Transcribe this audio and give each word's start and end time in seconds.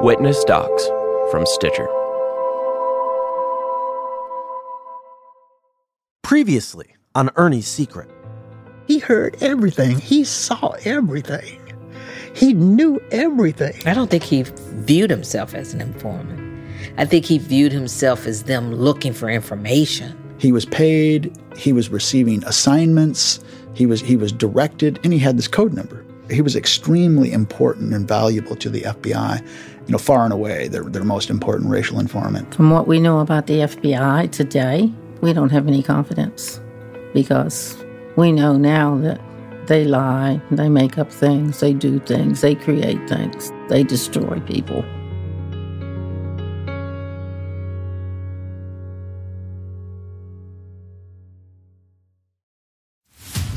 Witness 0.00 0.44
Docs 0.44 0.86
from 1.32 1.44
Stitcher. 1.44 1.88
Previously 6.22 6.94
on 7.16 7.30
Ernie's 7.34 7.66
Secret. 7.66 8.08
He 8.86 9.00
heard 9.00 9.36
everything. 9.42 9.98
He 9.98 10.22
saw 10.22 10.76
everything. 10.84 11.60
He 12.32 12.52
knew 12.52 13.00
everything. 13.10 13.74
I 13.86 13.94
don't 13.94 14.08
think 14.08 14.22
he 14.22 14.44
viewed 14.44 15.10
himself 15.10 15.52
as 15.52 15.74
an 15.74 15.80
informant. 15.80 16.64
I 16.96 17.04
think 17.04 17.24
he 17.24 17.38
viewed 17.38 17.72
himself 17.72 18.24
as 18.24 18.44
them 18.44 18.72
looking 18.72 19.12
for 19.12 19.28
information. 19.28 20.16
He 20.38 20.52
was 20.52 20.64
paid, 20.64 21.36
he 21.56 21.72
was 21.72 21.88
receiving 21.88 22.44
assignments, 22.44 23.40
he 23.74 23.84
was 23.84 24.00
he 24.00 24.16
was 24.16 24.30
directed, 24.30 25.00
and 25.02 25.12
he 25.12 25.18
had 25.18 25.36
this 25.36 25.48
code 25.48 25.72
number. 25.72 26.04
He 26.30 26.42
was 26.42 26.56
extremely 26.56 27.32
important 27.32 27.94
and 27.94 28.06
valuable 28.06 28.56
to 28.56 28.68
the 28.68 28.82
FBI, 28.82 29.40
you 29.40 29.92
know, 29.92 29.98
far 29.98 30.24
and 30.24 30.32
away 30.32 30.68
their, 30.68 30.84
their 30.84 31.04
most 31.04 31.30
important 31.30 31.70
racial 31.70 31.98
informant. 31.98 32.54
From 32.54 32.70
what 32.70 32.86
we 32.86 33.00
know 33.00 33.20
about 33.20 33.46
the 33.46 33.60
FBI 33.60 34.30
today, 34.30 34.92
we 35.20 35.32
don't 35.32 35.50
have 35.50 35.66
any 35.66 35.82
confidence 35.82 36.60
because 37.14 37.76
we 38.16 38.32
know 38.32 38.56
now 38.56 38.96
that 38.98 39.20
they 39.66 39.84
lie, 39.84 40.40
they 40.50 40.68
make 40.68 40.98
up 40.98 41.12
things, 41.12 41.60
they 41.60 41.72
do 41.72 41.98
things, 42.00 42.40
they 42.40 42.54
create 42.54 43.08
things, 43.08 43.52
they 43.68 43.82
destroy 43.82 44.40
people. 44.40 44.84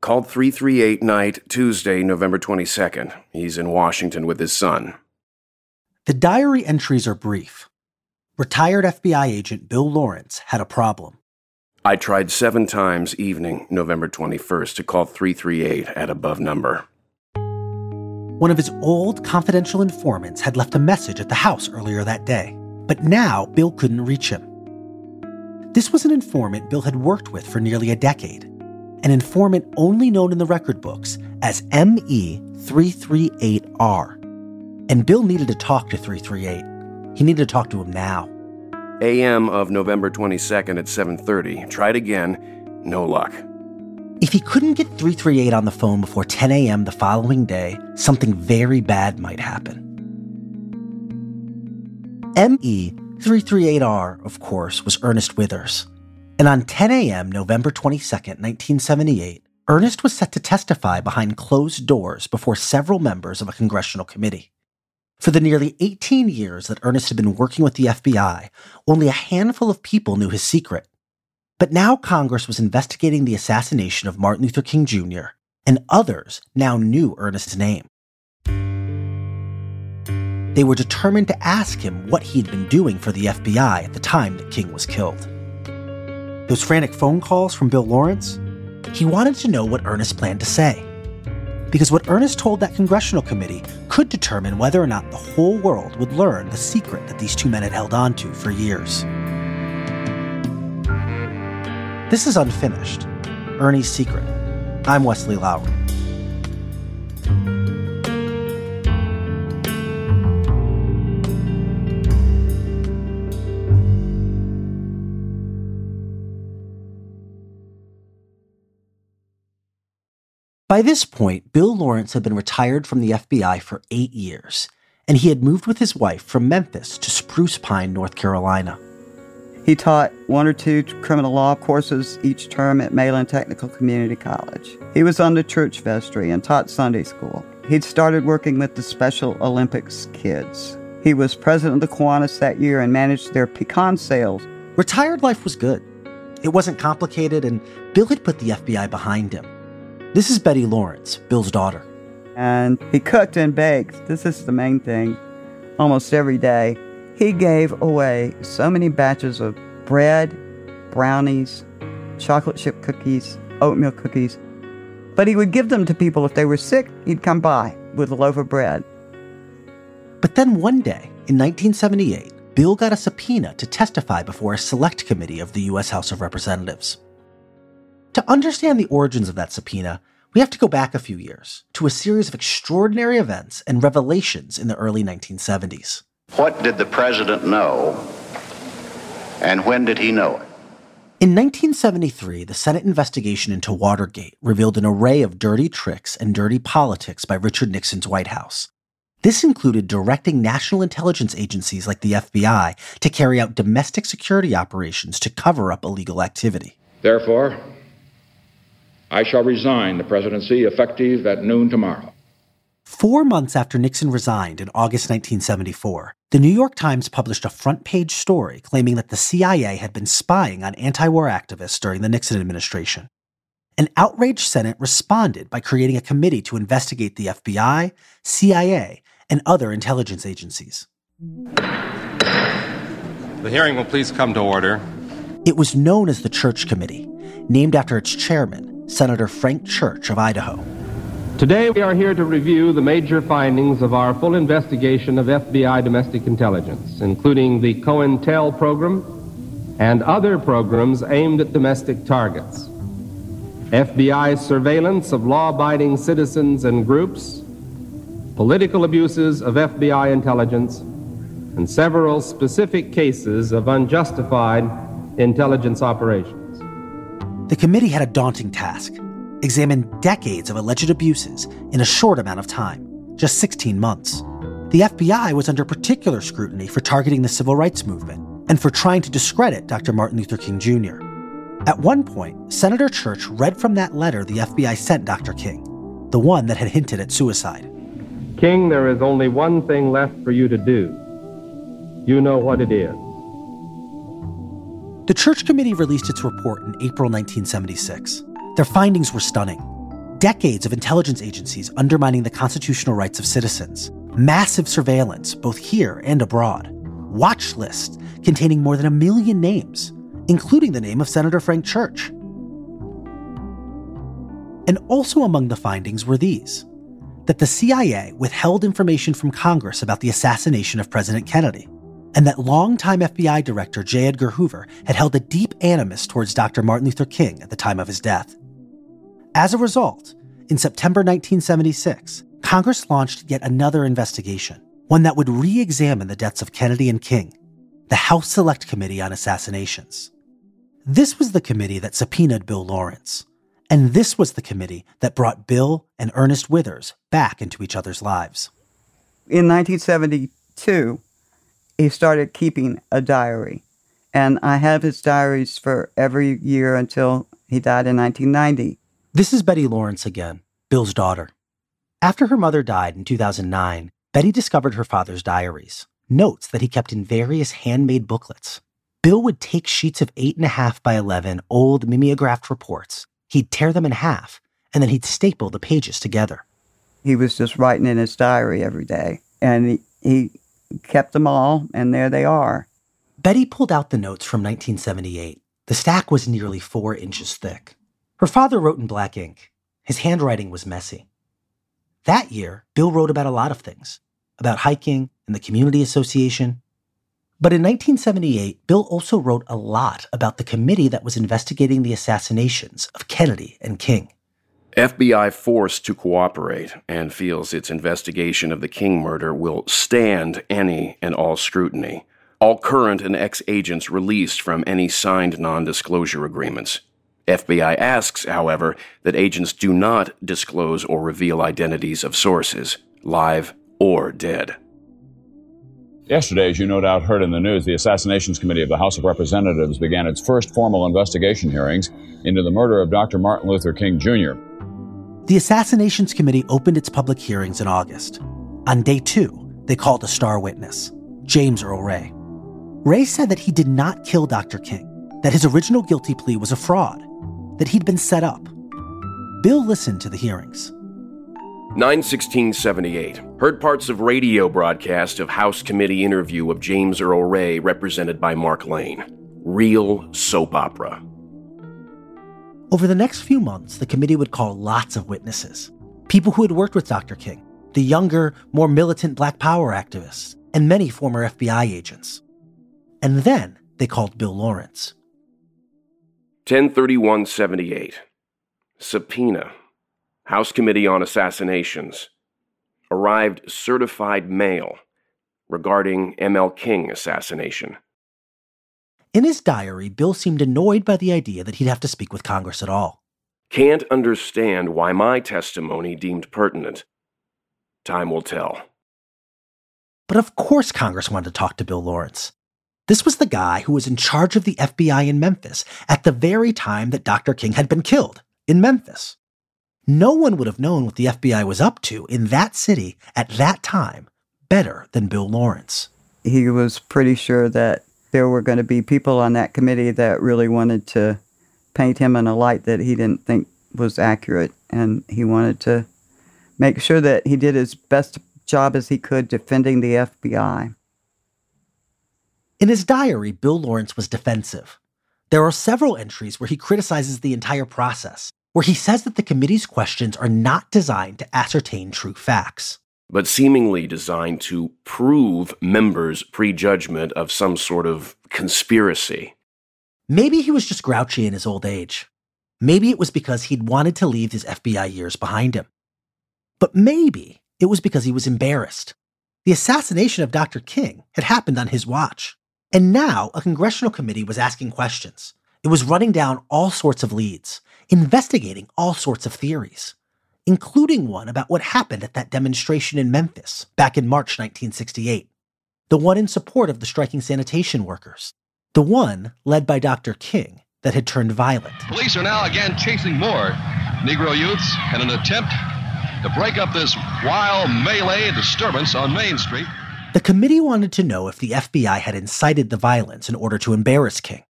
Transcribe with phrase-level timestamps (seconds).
[0.00, 3.14] Called 338 night, Tuesday, November 22nd.
[3.30, 4.94] He's in Washington with his son.
[6.06, 7.68] The diary entries are brief.
[8.38, 11.18] Retired FBI agent Bill Lawrence had a problem.
[11.84, 16.86] I tried seven times evening, November 21st, to call 338 at above number.
[18.38, 22.24] One of his old confidential informants had left a message at the house earlier that
[22.24, 22.56] day,
[22.86, 24.46] but now Bill couldn't reach him.
[25.74, 28.49] This was an informant Bill had worked with for nearly a decade,
[29.02, 34.16] an informant only known in the record books as ME338R.
[34.90, 36.64] And Bill needed to talk to 338.
[37.16, 38.28] He needed to talk to him now.
[39.02, 41.64] AM of November 22nd at 7:30.
[41.70, 42.36] Tried again,
[42.84, 43.32] no luck.
[44.20, 46.84] If he couldn't get 338 on the phone before 10 a.m.
[46.84, 49.86] the following day, something very bad might happen.
[52.36, 55.86] ME338R, of course, was Ernest Withers.
[56.40, 62.26] And on 10 a.m., November 22, 1978, Ernest was set to testify behind closed doors
[62.26, 64.50] before several members of a congressional committee.
[65.18, 68.48] For the nearly 18 years that Ernest had been working with the FBI,
[68.88, 70.88] only a handful of people knew his secret.
[71.58, 75.34] But now Congress was investigating the assassination of Martin Luther King Jr.,
[75.66, 77.84] and others now knew Ernest's name.
[80.54, 84.00] They were determined to ask him what he'd been doing for the FBI at the
[84.00, 85.29] time that King was killed.
[86.50, 88.40] Those frantic phone calls from Bill Lawrence?
[88.92, 90.84] He wanted to know what Ernest planned to say.
[91.70, 95.94] Because what Ernest told that congressional committee could determine whether or not the whole world
[96.00, 99.04] would learn the secret that these two men had held on to for years.
[102.10, 103.06] This is Unfinished
[103.60, 104.24] Ernie's Secret.
[104.88, 105.72] I'm Wesley Lowery.
[120.70, 124.68] By this point, Bill Lawrence had been retired from the FBI for eight years,
[125.08, 128.78] and he had moved with his wife from Memphis to Spruce Pine, North Carolina.
[129.66, 134.76] He taught one or two criminal law courses each term at Mayland Technical Community College.
[134.94, 137.44] He was on the church vestry and taught Sunday school.
[137.68, 140.78] He'd started working with the Special Olympics kids.
[141.02, 144.46] He was president of the Kiwanis that year and managed their pecan sales.
[144.76, 145.82] Retired life was good.
[146.44, 147.60] It wasn't complicated, and
[147.92, 149.44] Bill had put the FBI behind him.
[150.12, 151.86] This is Betty Lawrence, Bill's daughter.
[152.34, 154.06] And he cooked and baked.
[154.06, 155.16] This is the main thing
[155.78, 156.76] almost every day.
[157.16, 160.36] He gave away so many batches of bread,
[160.90, 161.64] brownies,
[162.18, 164.36] chocolate chip cookies, oatmeal cookies.
[165.14, 168.10] But he would give them to people if they were sick, he'd come by with
[168.10, 168.82] a loaf of bread.
[170.20, 175.06] But then one day, in 1978, Bill got a subpoena to testify before a select
[175.06, 175.88] committee of the U.S.
[175.88, 176.98] House of Representatives.
[178.14, 180.00] To understand the origins of that subpoena,
[180.34, 183.82] we have to go back a few years to a series of extraordinary events and
[183.82, 186.02] revelations in the early 1970s.
[186.34, 187.94] What did the president know,
[189.40, 190.46] and when did he know it?
[191.20, 196.58] In 1973, the Senate investigation into Watergate revealed an array of dirty tricks and dirty
[196.58, 198.68] politics by Richard Nixon's White House.
[199.22, 205.20] This included directing national intelligence agencies like the FBI to carry out domestic security operations
[205.20, 206.78] to cover up illegal activity.
[207.02, 207.56] Therefore,
[209.10, 212.12] I shall resign the presidency effective at noon tomorrow.
[212.84, 217.84] Four months after Nixon resigned in August 1974, the New York Times published a front
[217.84, 222.08] page story claiming that the CIA had been spying on anti war activists during the
[222.08, 223.08] Nixon administration.
[223.76, 227.92] An outraged Senate responded by creating a committee to investigate the FBI,
[228.22, 230.86] CIA, and other intelligence agencies.
[233.42, 234.80] The hearing will please come to order.
[235.46, 237.06] It was known as the Church Committee,
[237.48, 240.62] named after its chairman, Senator Frank Church of Idaho.
[241.38, 245.82] Today, we are here to review the major findings of our full investigation of FBI
[245.82, 252.68] domestic intelligence, including the COINTEL program and other programs aimed at domestic targets.
[253.70, 257.42] FBI surveillance of law abiding citizens and groups,
[258.34, 264.64] political abuses of FBI intelligence, and several specific cases of unjustified
[265.18, 266.39] intelligence operations.
[267.50, 268.92] The committee had a daunting task
[269.42, 274.20] examine decades of alleged abuses in a short amount of time, just 16 months.
[274.68, 279.02] The FBI was under particular scrutiny for targeting the civil rights movement and for trying
[279.02, 279.92] to discredit Dr.
[279.92, 281.00] Martin Luther King Jr.
[281.66, 285.32] At one point, Senator Church read from that letter the FBI sent Dr.
[285.32, 285.64] King,
[286.10, 287.68] the one that had hinted at suicide.
[288.36, 290.96] King, there is only one thing left for you to do.
[292.06, 292.94] You know what it is.
[295.10, 298.22] The Church Committee released its report in April 1976.
[298.54, 299.60] Their findings were stunning.
[300.20, 306.22] Decades of intelligence agencies undermining the constitutional rights of citizens, massive surveillance, both here and
[306.22, 309.92] abroad, watch lists containing more than a million names,
[310.28, 312.10] including the name of Senator Frank Church.
[314.68, 316.66] And also among the findings were these
[317.26, 321.66] that the CIA withheld information from Congress about the assassination of President Kennedy,
[322.14, 324.06] and that longtime FBI Director J.
[324.06, 326.62] Edgar Hoover had held a deep animus towards Dr.
[326.62, 328.36] Martin Luther King at the time of his death.
[329.34, 330.14] As a result,
[330.48, 336.42] in September 1976, Congress launched yet another investigation, one that would re examine the deaths
[336.42, 337.36] of Kennedy and King,
[337.88, 340.10] the House Select Committee on Assassinations.
[340.84, 343.26] This was the committee that subpoenaed Bill Lawrence,
[343.68, 348.02] and this was the committee that brought Bill and Ernest Withers back into each other's
[348.02, 348.50] lives.
[349.28, 351.00] In 1972,
[351.80, 353.64] he started keeping a diary,
[354.12, 358.78] and I have his diaries for every year until he died in 1990.
[359.14, 361.30] This is Betty Lawrence again, Bill's daughter.
[362.02, 366.92] After her mother died in 2009, Betty discovered her father's diaries, notes that he kept
[366.92, 368.60] in various handmade booklets.
[369.02, 373.92] Bill would take sheets of 8.5 by 11 old mimeographed reports, he'd tear them in
[373.92, 374.40] half,
[374.74, 376.44] and then he'd staple the pages together.
[377.02, 380.39] He was just writing in his diary every day, and he, he
[380.82, 382.66] kept them all, and there they are.
[383.18, 385.42] Betty pulled out the notes from 1978.
[385.66, 387.76] The stack was nearly four inches thick.
[388.16, 389.52] Her father wrote in black ink.
[389.82, 391.06] His handwriting was messy.
[392.04, 394.00] That year, Bill wrote about a lot of things
[394.38, 396.62] about hiking and the community association.
[397.40, 401.92] But in 1978, Bill also wrote a lot about the committee that was investigating the
[401.92, 404.12] assassinations of Kennedy and King.
[404.76, 410.96] FBI forced to cooperate and feels its investigation of the King murder will stand any
[411.02, 412.06] and all scrutiny.
[412.40, 416.80] All current and ex agents released from any signed non disclosure agreements.
[417.26, 424.12] FBI asks, however, that agents do not disclose or reveal identities of sources, live or
[424.12, 424.56] dead.
[426.04, 428.98] Yesterday, as you no doubt heard in the news, the Assassinations Committee of the House
[428.98, 431.88] of Representatives began its first formal investigation hearings
[432.24, 433.18] into the murder of Dr.
[433.18, 434.32] Martin Luther King Jr.
[435.30, 438.18] The Assassinations Committee opened its public hearings in August.
[438.66, 440.90] On day two, they called a star witness,
[441.22, 442.10] James Earl Ray.
[442.12, 444.58] Ray said that he did not kill Dr.
[444.58, 447.00] King, that his original guilty plea was a fraud,
[447.60, 448.42] that he'd been set up.
[449.44, 450.72] Bill listened to the hearings.
[451.76, 453.20] 91678.
[453.38, 458.34] Heard parts of radio broadcast of House Committee interview of James Earl Ray represented by
[458.34, 459.04] Mark Lane.
[459.44, 461.00] Real soap opera.
[462.72, 465.72] Over the next few months, the committee would call lots of witnesses
[466.08, 467.14] people who had worked with Dr.
[467.14, 467.40] King,
[467.72, 472.20] the younger, more militant Black Power activists, and many former FBI agents.
[473.00, 474.94] And then they called Bill Lawrence.
[476.48, 478.00] 103178.
[478.78, 479.52] Subpoena.
[480.24, 482.10] House Committee on Assassinations.
[482.90, 484.78] Arrived certified mail.
[485.48, 487.76] regarding ML King assassination.
[489.12, 492.22] In his diary, Bill seemed annoyed by the idea that he'd have to speak with
[492.22, 493.02] Congress at all.
[493.50, 496.84] Can't understand why my testimony deemed pertinent.
[497.84, 498.62] Time will tell.
[500.06, 502.30] But of course, Congress wanted to talk to Bill Lawrence.
[502.86, 506.12] This was the guy who was in charge of the FBI in Memphis at the
[506.12, 507.34] very time that Dr.
[507.34, 509.16] King had been killed in Memphis.
[509.88, 513.28] No one would have known what the FBI was up to in that city at
[513.30, 514.08] that time
[514.48, 515.88] better than Bill Lawrence.
[516.22, 520.20] He was pretty sure that there were going to be people on that committee that
[520.20, 521.18] really wanted to
[521.74, 524.52] paint him in a light that he didn't think was accurate.
[524.70, 525.86] And he wanted to
[526.58, 530.74] make sure that he did his best job as he could defending the FBI.
[532.58, 534.78] In his diary, Bill Lawrence was defensive.
[535.30, 539.22] There are several entries where he criticizes the entire process, where he says that the
[539.22, 542.78] committee's questions are not designed to ascertain true facts.
[543.10, 549.34] But seemingly designed to prove members' prejudgment of some sort of conspiracy.
[550.08, 552.06] Maybe he was just grouchy in his old age.
[552.60, 555.66] Maybe it was because he'd wanted to leave his FBI years behind him.
[556.58, 558.94] But maybe it was because he was embarrassed.
[559.44, 560.60] The assassination of Dr.
[560.60, 562.36] King had happened on his watch.
[562.72, 565.34] And now a congressional committee was asking questions.
[565.62, 569.94] It was running down all sorts of leads, investigating all sorts of theories,
[570.46, 575.28] including one about what happened at that demonstration in Memphis back in March 1968,
[575.88, 578.32] the one in support of the striking sanitation workers,
[578.74, 580.14] the one led by Dr.
[580.14, 581.78] King that had turned violent.
[581.88, 583.50] Police are now again chasing more
[584.02, 585.52] Negro youths in an attempt
[586.22, 589.66] to break up this wild melee disturbance on Main Street.
[590.12, 593.72] The committee wanted to know if the FBI had incited the violence in order to
[593.72, 594.42] embarrass King.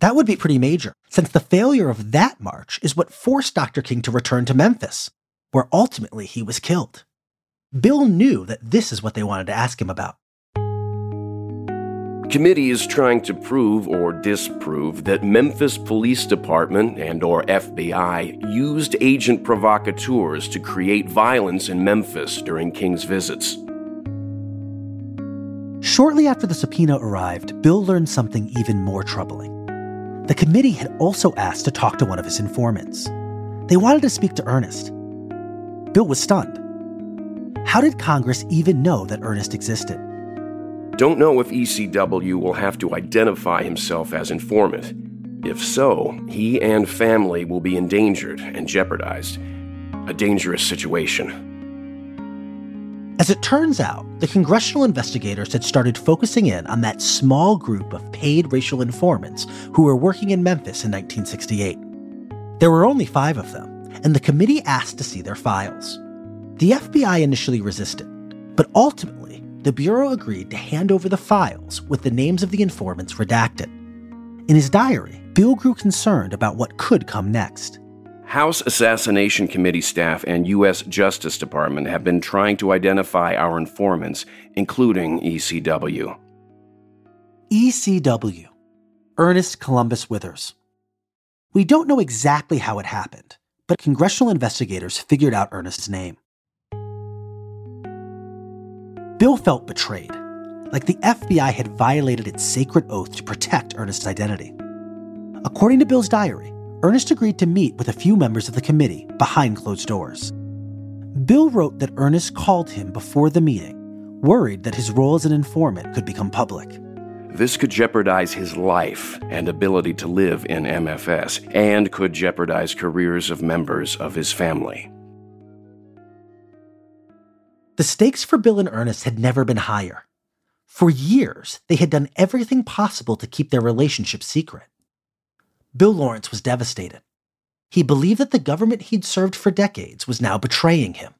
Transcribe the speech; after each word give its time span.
That 0.00 0.14
would 0.14 0.26
be 0.26 0.36
pretty 0.36 0.58
major, 0.58 0.92
since 1.08 1.30
the 1.30 1.40
failure 1.40 1.88
of 1.88 2.12
that 2.12 2.38
march 2.38 2.78
is 2.82 2.96
what 2.96 3.12
forced 3.12 3.54
Dr. 3.54 3.80
King 3.80 4.02
to 4.02 4.10
return 4.10 4.44
to 4.44 4.54
Memphis, 4.54 5.10
where 5.52 5.68
ultimately 5.72 6.26
he 6.26 6.42
was 6.42 6.60
killed. 6.60 7.04
Bill 7.78 8.06
knew 8.06 8.44
that 8.44 8.70
this 8.70 8.92
is 8.92 9.02
what 9.02 9.14
they 9.14 9.22
wanted 9.22 9.46
to 9.46 9.54
ask 9.54 9.80
him 9.80 9.88
about. 9.88 10.16
Committee 12.30 12.70
is 12.70 12.86
trying 12.86 13.22
to 13.22 13.32
prove 13.32 13.88
or 13.88 14.12
disprove 14.12 15.04
that 15.04 15.24
Memphis 15.24 15.78
Police 15.78 16.26
Department 16.26 16.98
and 16.98 17.22
or 17.22 17.44
FBI 17.44 18.52
used 18.52 18.96
agent 19.00 19.44
provocateurs 19.44 20.48
to 20.48 20.60
create 20.60 21.08
violence 21.08 21.68
in 21.68 21.82
Memphis 21.82 22.42
during 22.42 22.72
King's 22.72 23.04
visits. 23.04 23.56
Shortly 25.86 26.26
after 26.26 26.46
the 26.46 26.54
subpoena 26.54 26.98
arrived, 26.98 27.62
Bill 27.62 27.82
learned 27.82 28.08
something 28.08 28.52
even 28.58 28.82
more 28.82 29.04
troubling. 29.04 29.55
The 30.26 30.34
committee 30.34 30.72
had 30.72 30.92
also 30.98 31.32
asked 31.36 31.66
to 31.66 31.70
talk 31.70 31.98
to 31.98 32.04
one 32.04 32.18
of 32.18 32.24
his 32.24 32.40
informants. 32.40 33.04
They 33.68 33.76
wanted 33.76 34.02
to 34.02 34.10
speak 34.10 34.34
to 34.34 34.46
Ernest. 34.46 34.92
Bill 35.92 36.06
was 36.06 36.20
stunned. 36.20 36.58
How 37.64 37.80
did 37.80 38.00
Congress 38.00 38.44
even 38.50 38.82
know 38.82 39.06
that 39.06 39.20
Ernest 39.22 39.54
existed? 39.54 39.98
Don't 40.96 41.20
know 41.20 41.38
if 41.38 41.50
ECW 41.50 42.40
will 42.40 42.54
have 42.54 42.76
to 42.78 42.94
identify 42.94 43.62
himself 43.62 44.12
as 44.12 44.32
informant. 44.32 44.94
If 45.46 45.62
so, 45.62 46.18
he 46.28 46.60
and 46.60 46.88
family 46.88 47.44
will 47.44 47.60
be 47.60 47.76
endangered 47.76 48.40
and 48.40 48.66
jeopardized. 48.66 49.38
A 50.08 50.12
dangerous 50.12 50.62
situation. 50.66 51.55
As 53.18 53.30
it 53.30 53.40
turns 53.40 53.80
out, 53.80 54.04
the 54.20 54.26
congressional 54.26 54.84
investigators 54.84 55.50
had 55.50 55.64
started 55.64 55.96
focusing 55.96 56.46
in 56.46 56.66
on 56.66 56.82
that 56.82 57.00
small 57.00 57.56
group 57.56 57.94
of 57.94 58.12
paid 58.12 58.52
racial 58.52 58.82
informants 58.82 59.46
who 59.72 59.84
were 59.84 59.96
working 59.96 60.30
in 60.30 60.42
Memphis 60.42 60.84
in 60.84 60.92
1968. 60.92 61.78
There 62.60 62.70
were 62.70 62.84
only 62.84 63.06
five 63.06 63.38
of 63.38 63.52
them, 63.52 63.90
and 64.04 64.14
the 64.14 64.20
committee 64.20 64.60
asked 64.62 64.98
to 64.98 65.04
see 65.04 65.22
their 65.22 65.34
files. 65.34 65.98
The 66.56 66.72
FBI 66.72 67.22
initially 67.22 67.62
resisted, 67.62 68.06
but 68.54 68.70
ultimately, 68.74 69.42
the 69.62 69.72
Bureau 69.72 70.10
agreed 70.10 70.50
to 70.50 70.56
hand 70.58 70.92
over 70.92 71.08
the 71.08 71.16
files 71.16 71.80
with 71.82 72.02
the 72.02 72.10
names 72.10 72.42
of 72.42 72.50
the 72.50 72.60
informants 72.60 73.14
redacted. 73.14 73.66
In 74.48 74.54
his 74.54 74.68
diary, 74.68 75.22
Bill 75.32 75.54
grew 75.54 75.74
concerned 75.74 76.34
about 76.34 76.56
what 76.56 76.76
could 76.76 77.06
come 77.06 77.32
next. 77.32 77.78
House 78.26 78.60
Assassination 78.62 79.46
Committee 79.46 79.80
staff 79.80 80.24
and 80.26 80.48
U.S. 80.48 80.82
Justice 80.82 81.38
Department 81.38 81.86
have 81.86 82.02
been 82.02 82.20
trying 82.20 82.56
to 82.56 82.72
identify 82.72 83.36
our 83.36 83.56
informants, 83.56 84.26
including 84.54 85.20
ECW. 85.20 86.18
ECW 87.52 88.48
Ernest 89.16 89.60
Columbus 89.60 90.10
Withers. 90.10 90.54
We 91.52 91.64
don't 91.64 91.86
know 91.86 92.00
exactly 92.00 92.58
how 92.58 92.80
it 92.80 92.86
happened, 92.86 93.36
but 93.68 93.78
congressional 93.78 94.32
investigators 94.32 94.98
figured 94.98 95.32
out 95.32 95.50
Ernest's 95.52 95.88
name. 95.88 96.16
Bill 99.18 99.36
felt 99.36 99.68
betrayed, 99.68 100.10
like 100.72 100.86
the 100.86 100.98
FBI 101.02 101.52
had 101.52 101.68
violated 101.78 102.26
its 102.26 102.42
sacred 102.42 102.86
oath 102.90 103.14
to 103.14 103.22
protect 103.22 103.74
Ernest's 103.78 104.08
identity. 104.08 104.52
According 105.44 105.78
to 105.78 105.86
Bill's 105.86 106.08
diary, 106.08 106.52
Ernest 106.82 107.10
agreed 107.10 107.38
to 107.38 107.46
meet 107.46 107.74
with 107.76 107.88
a 107.88 107.92
few 107.92 108.16
members 108.16 108.48
of 108.48 108.54
the 108.54 108.60
committee 108.60 109.06
behind 109.18 109.56
closed 109.56 109.88
doors. 109.88 110.32
Bill 111.24 111.48
wrote 111.48 111.78
that 111.78 111.92
Ernest 111.96 112.34
called 112.34 112.68
him 112.68 112.92
before 112.92 113.30
the 113.30 113.40
meeting, 113.40 114.20
worried 114.20 114.62
that 114.64 114.74
his 114.74 114.90
role 114.90 115.14
as 115.14 115.24
an 115.24 115.32
informant 115.32 115.94
could 115.94 116.04
become 116.04 116.30
public. 116.30 116.68
This 117.30 117.56
could 117.56 117.70
jeopardize 117.70 118.34
his 118.34 118.56
life 118.58 119.18
and 119.24 119.48
ability 119.48 119.94
to 119.94 120.06
live 120.06 120.44
in 120.50 120.64
MFS, 120.64 121.48
and 121.54 121.90
could 121.90 122.12
jeopardize 122.12 122.74
careers 122.74 123.30
of 123.30 123.42
members 123.42 123.96
of 123.96 124.14
his 124.14 124.32
family. 124.32 124.90
The 127.76 127.84
stakes 127.84 128.22
for 128.22 128.36
Bill 128.36 128.58
and 128.58 128.68
Ernest 128.70 129.04
had 129.04 129.18
never 129.18 129.44
been 129.44 129.56
higher. 129.56 130.04
For 130.66 130.90
years, 130.90 131.60
they 131.68 131.76
had 131.76 131.90
done 131.90 132.10
everything 132.16 132.64
possible 132.64 133.16
to 133.16 133.26
keep 133.26 133.50
their 133.50 133.62
relationship 133.62 134.22
secret. 134.22 134.64
Bill 135.76 135.92
Lawrence 135.92 136.30
was 136.30 136.40
devastated. 136.40 137.02
He 137.70 137.82
believed 137.82 138.20
that 138.20 138.30
the 138.30 138.38
government 138.38 138.82
he'd 138.82 139.04
served 139.04 139.36
for 139.36 139.50
decades 139.50 140.06
was 140.06 140.22
now 140.22 140.38
betraying 140.38 140.94
him. 140.94 141.14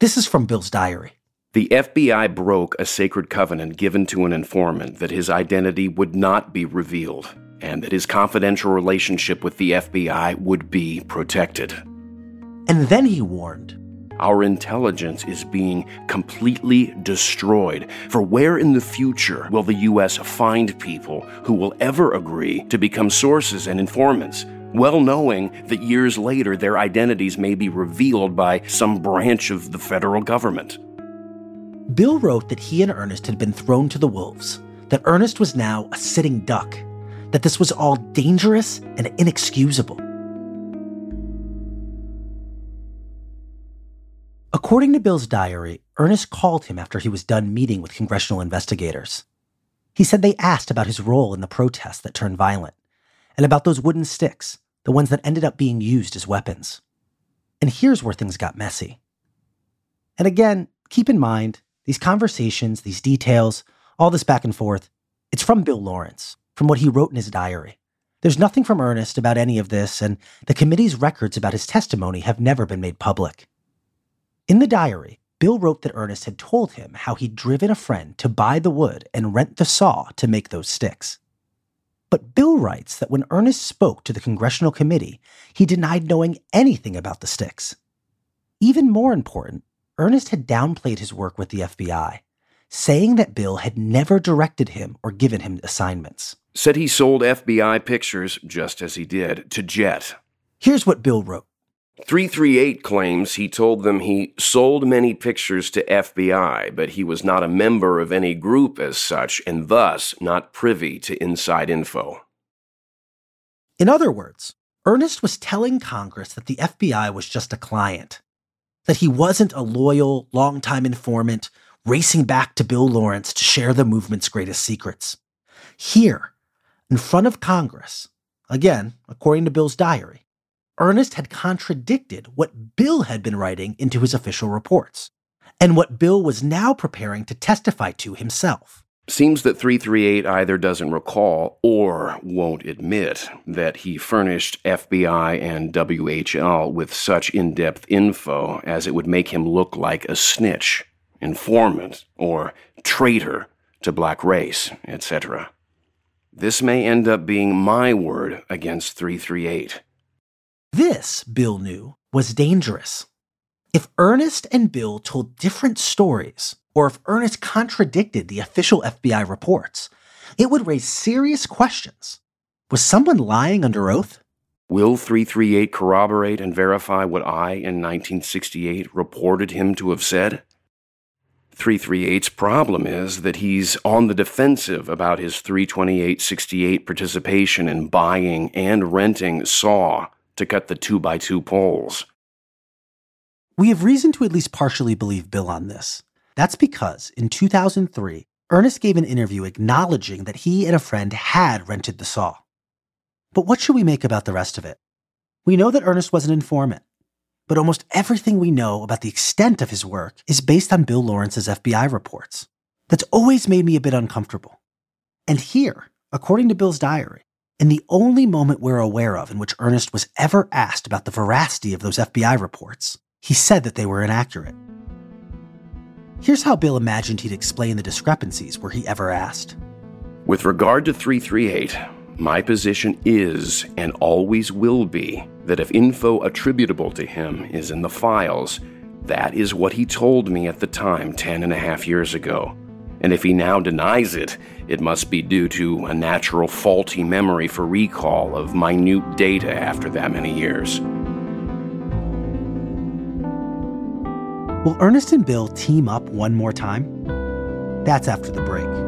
This 0.00 0.16
is 0.16 0.26
from 0.26 0.46
Bill's 0.46 0.70
diary. 0.70 1.12
The 1.54 1.68
FBI 1.70 2.34
broke 2.34 2.76
a 2.78 2.84
sacred 2.84 3.30
covenant 3.30 3.76
given 3.76 4.06
to 4.06 4.26
an 4.26 4.32
informant 4.32 4.98
that 4.98 5.10
his 5.10 5.30
identity 5.30 5.88
would 5.88 6.14
not 6.14 6.52
be 6.52 6.66
revealed 6.66 7.34
and 7.60 7.82
that 7.82 7.90
his 7.90 8.06
confidential 8.06 8.70
relationship 8.70 9.42
with 9.42 9.56
the 9.56 9.72
FBI 9.72 10.38
would 10.38 10.70
be 10.70 11.00
protected. 11.00 11.72
And 11.72 12.88
then 12.88 13.06
he 13.06 13.22
warned 13.22 13.76
Our 14.20 14.42
intelligence 14.42 15.24
is 15.24 15.44
being 15.44 15.86
completely 16.06 16.94
destroyed. 17.02 17.90
For 18.08 18.22
where 18.22 18.58
in 18.58 18.72
the 18.72 18.80
future 18.80 19.48
will 19.50 19.62
the 19.62 19.74
U.S. 19.74 20.16
find 20.16 20.78
people 20.78 21.20
who 21.44 21.54
will 21.54 21.74
ever 21.80 22.12
agree 22.12 22.64
to 22.64 22.78
become 22.78 23.10
sources 23.10 23.66
and 23.66 23.78
informants? 23.78 24.44
well 24.74 25.00
knowing 25.00 25.50
that 25.66 25.82
years 25.82 26.18
later 26.18 26.56
their 26.56 26.78
identities 26.78 27.38
may 27.38 27.54
be 27.54 27.68
revealed 27.68 28.36
by 28.36 28.60
some 28.66 29.00
branch 29.00 29.50
of 29.50 29.72
the 29.72 29.78
federal 29.78 30.22
government. 30.22 30.78
Bill 31.94 32.18
wrote 32.18 32.48
that 32.50 32.60
he 32.60 32.82
and 32.82 32.92
Ernest 32.92 33.26
had 33.26 33.38
been 33.38 33.52
thrown 33.52 33.88
to 33.88 33.98
the 33.98 34.08
wolves, 34.08 34.60
that 34.90 35.02
Ernest 35.04 35.40
was 35.40 35.56
now 35.56 35.88
a 35.92 35.96
sitting 35.96 36.40
duck, 36.40 36.76
that 37.30 37.42
this 37.42 37.58
was 37.58 37.72
all 37.72 37.96
dangerous 37.96 38.80
and 38.98 39.06
inexcusable. 39.18 39.98
According 44.50 44.94
to 44.94 45.00
Bill's 45.00 45.26
diary, 45.26 45.82
Ernest 45.98 46.30
called 46.30 46.64
him 46.64 46.78
after 46.78 46.98
he 46.98 47.10
was 47.10 47.22
done 47.22 47.52
meeting 47.52 47.82
with 47.82 47.94
congressional 47.94 48.40
investigators. 48.40 49.24
He 49.94 50.04
said 50.04 50.22
they 50.22 50.36
asked 50.36 50.70
about 50.70 50.86
his 50.86 51.00
role 51.00 51.34
in 51.34 51.42
the 51.42 51.46
protests 51.46 52.00
that 52.00 52.14
turned 52.14 52.38
violent 52.38 52.72
and 53.36 53.44
about 53.44 53.64
those 53.64 53.80
wooden 53.80 54.06
sticks, 54.06 54.56
the 54.84 54.92
ones 54.92 55.10
that 55.10 55.20
ended 55.22 55.44
up 55.44 55.58
being 55.58 55.82
used 55.82 56.16
as 56.16 56.26
weapons. 56.26 56.80
And 57.60 57.70
here's 57.70 58.02
where 58.02 58.14
things 58.14 58.38
got 58.38 58.56
messy. 58.56 59.00
And 60.16 60.26
again, 60.26 60.68
keep 60.88 61.10
in 61.10 61.18
mind, 61.18 61.60
these 61.84 61.98
conversations, 61.98 62.80
these 62.80 63.02
details, 63.02 63.64
all 63.98 64.08
this 64.08 64.22
back 64.22 64.44
and 64.44 64.56
forth, 64.56 64.88
it's 65.30 65.42
from 65.42 65.62
Bill 65.62 65.82
Lawrence, 65.82 66.36
from 66.56 66.68
what 66.68 66.78
he 66.78 66.88
wrote 66.88 67.10
in 67.10 67.16
his 67.16 67.30
diary. 67.30 67.78
There's 68.22 68.38
nothing 68.38 68.64
from 68.64 68.80
Ernest 68.80 69.18
about 69.18 69.36
any 69.36 69.58
of 69.58 69.68
this, 69.68 70.00
and 70.00 70.16
the 70.46 70.54
committee's 70.54 70.96
records 70.96 71.36
about 71.36 71.52
his 71.52 71.66
testimony 71.66 72.20
have 72.20 72.40
never 72.40 72.64
been 72.64 72.80
made 72.80 72.98
public. 72.98 73.46
In 74.48 74.60
the 74.60 74.66
diary, 74.66 75.20
Bill 75.40 75.58
wrote 75.58 75.82
that 75.82 75.92
Ernest 75.94 76.24
had 76.24 76.38
told 76.38 76.72
him 76.72 76.92
how 76.94 77.14
he'd 77.14 77.36
driven 77.36 77.70
a 77.70 77.74
friend 77.74 78.16
to 78.16 78.30
buy 78.30 78.58
the 78.58 78.70
wood 78.70 79.06
and 79.12 79.34
rent 79.34 79.58
the 79.58 79.66
saw 79.66 80.08
to 80.16 80.26
make 80.26 80.48
those 80.48 80.68
sticks. 80.70 81.18
But 82.08 82.34
Bill 82.34 82.56
writes 82.56 82.98
that 82.98 83.10
when 83.10 83.26
Ernest 83.30 83.60
spoke 83.62 84.04
to 84.04 84.12
the 84.14 84.22
congressional 84.22 84.72
committee, 84.72 85.20
he 85.52 85.66
denied 85.66 86.08
knowing 86.08 86.38
anything 86.50 86.96
about 86.96 87.20
the 87.20 87.26
sticks. 87.26 87.76
Even 88.58 88.90
more 88.90 89.12
important, 89.12 89.64
Ernest 89.98 90.30
had 90.30 90.46
downplayed 90.46 90.98
his 90.98 91.12
work 91.12 91.36
with 91.36 91.50
the 91.50 91.60
FBI, 91.60 92.20
saying 92.70 93.16
that 93.16 93.34
Bill 93.34 93.58
had 93.58 93.76
never 93.76 94.18
directed 94.18 94.70
him 94.70 94.96
or 95.02 95.12
given 95.12 95.42
him 95.42 95.60
assignments. 95.62 96.36
Said 96.54 96.76
he 96.76 96.88
sold 96.88 97.20
FBI 97.20 97.84
pictures, 97.84 98.38
just 98.46 98.80
as 98.80 98.94
he 98.94 99.04
did, 99.04 99.50
to 99.50 99.62
Jet. 99.62 100.14
Here's 100.58 100.86
what 100.86 101.02
Bill 101.02 101.22
wrote 101.22 101.47
338 102.06 102.82
claims 102.82 103.34
he 103.34 103.48
told 103.48 103.82
them 103.82 104.00
he 104.00 104.34
sold 104.38 104.86
many 104.86 105.14
pictures 105.14 105.70
to 105.70 105.84
FBI, 105.84 106.74
but 106.74 106.90
he 106.90 107.04
was 107.04 107.24
not 107.24 107.42
a 107.42 107.48
member 107.48 108.00
of 108.00 108.12
any 108.12 108.34
group 108.34 108.78
as 108.78 108.96
such, 108.96 109.42
and 109.46 109.68
thus 109.68 110.14
not 110.20 110.52
privy 110.52 110.98
to 111.00 111.22
inside 111.22 111.70
info. 111.70 112.22
In 113.78 113.88
other 113.88 114.10
words, 114.10 114.54
Ernest 114.86 115.22
was 115.22 115.36
telling 115.36 115.80
Congress 115.80 116.32
that 116.32 116.46
the 116.46 116.56
FBI 116.56 117.12
was 117.12 117.28
just 117.28 117.52
a 117.52 117.56
client, 117.56 118.20
that 118.86 118.98
he 118.98 119.08
wasn't 119.08 119.52
a 119.52 119.62
loyal, 119.62 120.28
longtime 120.32 120.86
informant 120.86 121.50
racing 121.84 122.24
back 122.24 122.54
to 122.54 122.64
Bill 122.64 122.88
Lawrence 122.88 123.32
to 123.32 123.44
share 123.44 123.74
the 123.74 123.84
movement's 123.84 124.28
greatest 124.28 124.62
secrets. 124.62 125.16
Here, 125.76 126.32
in 126.90 126.96
front 126.96 127.26
of 127.26 127.40
Congress, 127.40 128.08
again, 128.48 128.94
according 129.08 129.44
to 129.46 129.50
Bill's 129.50 129.76
diary, 129.76 130.26
Ernest 130.78 131.14
had 131.14 131.28
contradicted 131.28 132.28
what 132.36 132.76
Bill 132.76 133.02
had 133.02 133.22
been 133.22 133.36
writing 133.36 133.74
into 133.78 134.00
his 134.00 134.14
official 134.14 134.48
reports, 134.48 135.10
and 135.60 135.76
what 135.76 135.98
Bill 135.98 136.22
was 136.22 136.42
now 136.42 136.72
preparing 136.72 137.24
to 137.24 137.34
testify 137.34 137.90
to 137.92 138.14
himself. 138.14 138.84
Seems 139.08 139.42
that 139.42 139.56
338 139.56 140.26
either 140.26 140.58
doesn't 140.58 140.92
recall 140.92 141.58
or 141.62 142.20
won't 142.22 142.66
admit 142.66 143.28
that 143.46 143.78
he 143.78 143.96
furnished 143.96 144.62
FBI 144.64 145.40
and 145.40 145.72
WHL 145.72 146.70
with 146.72 146.92
such 146.92 147.30
in 147.30 147.54
depth 147.54 147.86
info 147.88 148.60
as 148.64 148.86
it 148.86 148.94
would 148.94 149.06
make 149.06 149.28
him 149.28 149.48
look 149.48 149.76
like 149.76 150.04
a 150.04 150.14
snitch, 150.14 150.84
informant, 151.20 152.04
or 152.16 152.52
traitor 152.84 153.46
to 153.80 153.92
black 153.92 154.22
race, 154.22 154.70
etc. 154.86 155.50
This 156.30 156.60
may 156.60 156.84
end 156.84 157.08
up 157.08 157.24
being 157.24 157.56
my 157.56 157.94
word 157.94 158.42
against 158.50 158.92
338. 158.92 159.80
This, 160.72 161.24
Bill 161.24 161.58
knew, 161.58 161.96
was 162.12 162.34
dangerous. 162.34 163.06
If 163.72 163.88
Ernest 163.98 164.46
and 164.52 164.70
Bill 164.70 164.98
told 164.98 165.36
different 165.36 165.78
stories, 165.78 166.56
or 166.74 166.86
if 166.86 166.98
Ernest 167.06 167.40
contradicted 167.40 168.28
the 168.28 168.40
official 168.40 168.82
FBI 168.82 169.28
reports, 169.28 169.90
it 170.36 170.50
would 170.50 170.66
raise 170.66 170.84
serious 170.84 171.46
questions. 171.46 172.20
Was 172.70 172.82
someone 172.82 173.18
lying 173.18 173.64
under 173.64 173.90
oath? 173.90 174.20
Will 174.68 174.98
338 174.98 175.72
corroborate 175.72 176.40
and 176.40 176.54
verify 176.54 177.04
what 177.04 177.26
I, 177.26 177.52
in 177.52 177.80
1968, 177.80 178.94
reported 178.94 179.52
him 179.52 179.74
to 179.76 179.90
have 179.90 180.02
said? 180.02 180.42
338's 181.56 182.28
problem 182.28 182.86
is 182.86 183.22
that 183.22 183.36
he's 183.36 183.76
on 183.84 184.06
the 184.06 184.14
defensive 184.14 184.88
about 184.88 185.18
his 185.18 185.40
32868 185.40 186.86
participation 186.86 187.68
in 187.68 187.88
buying 187.88 188.54
and 188.54 188.92
renting 188.92 189.44
saw 189.44 190.08
to 190.38 190.46
cut 190.46 190.68
the 190.68 190.76
2x2 190.76 191.44
poles. 191.44 192.06
We 193.56 193.68
have 193.68 193.84
reason 193.84 194.12
to 194.12 194.24
at 194.24 194.32
least 194.32 194.52
partially 194.52 194.94
believe 194.94 195.30
Bill 195.30 195.48
on 195.48 195.68
this. 195.68 196.02
That's 196.36 196.54
because 196.54 197.10
in 197.16 197.28
2003, 197.28 198.26
Ernest 198.50 198.80
gave 198.80 198.96
an 198.96 199.04
interview 199.04 199.44
acknowledging 199.44 200.24
that 200.24 200.36
he 200.36 200.66
and 200.66 200.74
a 200.74 200.78
friend 200.78 201.12
had 201.12 201.68
rented 201.68 201.98
the 201.98 202.04
saw. 202.04 202.36
But 203.32 203.46
what 203.46 203.60
should 203.60 203.74
we 203.74 203.84
make 203.84 204.04
about 204.04 204.24
the 204.24 204.32
rest 204.32 204.56
of 204.56 204.64
it? 204.64 204.78
We 205.44 205.56
know 205.56 205.70
that 205.70 205.82
Ernest 205.84 206.12
was 206.12 206.24
an 206.24 206.32
informant, 206.32 206.82
but 207.46 207.58
almost 207.58 207.84
everything 207.90 208.38
we 208.38 208.50
know 208.50 208.82
about 208.82 209.00
the 209.00 209.08
extent 209.08 209.60
of 209.60 209.70
his 209.70 209.84
work 209.84 210.22
is 210.26 210.40
based 210.40 210.72
on 210.72 210.84
Bill 210.84 211.02
Lawrence's 211.02 211.48
FBI 211.48 211.92
reports. 211.92 212.48
That's 212.88 213.04
always 213.10 213.48
made 213.48 213.64
me 213.64 213.76
a 213.76 213.80
bit 213.80 213.94
uncomfortable. 213.94 214.60
And 215.26 215.40
here, 215.40 215.90
according 216.12 216.48
to 216.48 216.54
Bill's 216.54 216.78
diary, 216.78 217.22
in 217.58 217.68
the 217.68 217.84
only 217.88 218.24
moment 218.24 218.60
we're 218.60 218.78
aware 218.78 219.16
of 219.16 219.30
in 219.30 219.38
which 219.38 219.54
Ernest 219.58 219.92
was 219.92 220.08
ever 220.16 220.48
asked 220.52 220.86
about 220.86 221.04
the 221.04 221.10
veracity 221.10 221.74
of 221.74 221.80
those 221.80 221.96
FBI 221.96 222.40
reports, 222.40 222.98
he 223.20 223.34
said 223.34 223.64
that 223.64 223.74
they 223.74 223.86
were 223.86 224.02
inaccurate. 224.02 224.54
Here's 226.20 226.44
how 226.44 226.56
Bill 226.56 226.76
imagined 226.76 227.20
he'd 227.20 227.32
explain 227.32 227.76
the 227.76 227.82
discrepancies 227.82 228.58
were 228.58 228.70
he 228.70 228.86
ever 228.86 229.10
asked. 229.10 229.56
With 230.26 230.44
regard 230.44 230.84
to 230.84 230.94
338, 230.94 231.76
my 232.16 232.42
position 232.42 233.00
is 233.04 233.66
and 233.76 233.92
always 234.00 234.52
will 234.52 234.84
be 234.84 235.26
that 235.44 235.60
if 235.60 235.70
info 235.72 236.20
attributable 236.22 236.90
to 236.92 237.06
him 237.06 237.44
is 237.46 237.70
in 237.70 237.82
the 237.82 237.88
files, 237.88 238.60
that 239.02 239.34
is 239.34 239.54
what 239.54 239.72
he 239.72 239.86
told 239.86 240.28
me 240.28 240.46
at 240.46 240.60
the 240.60 240.66
time 240.66 241.12
ten 241.12 241.42
and 241.42 241.52
a 241.52 241.58
half 241.58 241.88
years 241.88 242.14
ago. 242.14 242.56
And 243.00 243.12
if 243.12 243.22
he 243.22 243.32
now 243.32 243.60
denies 243.60 244.14
it, 244.14 244.36
it 244.66 244.80
must 244.80 245.10
be 245.10 245.22
due 245.22 245.48
to 245.50 245.86
a 245.86 245.94
natural 245.94 246.48
faulty 246.48 247.04
memory 247.04 247.48
for 247.48 247.66
recall 247.66 248.36
of 248.36 248.54
minute 248.54 249.16
data 249.16 249.52
after 249.52 249.88
that 249.90 250.12
many 250.12 250.36
years. 250.36 250.80
Will 254.64 254.76
Ernest 254.80 255.12
and 255.12 255.24
Bill 255.24 255.48
team 255.48 255.88
up 255.88 256.02
one 256.10 256.34
more 256.34 256.52
time? 256.52 257.04
That's 257.84 258.08
after 258.08 258.30
the 258.30 258.42
break. 258.42 258.87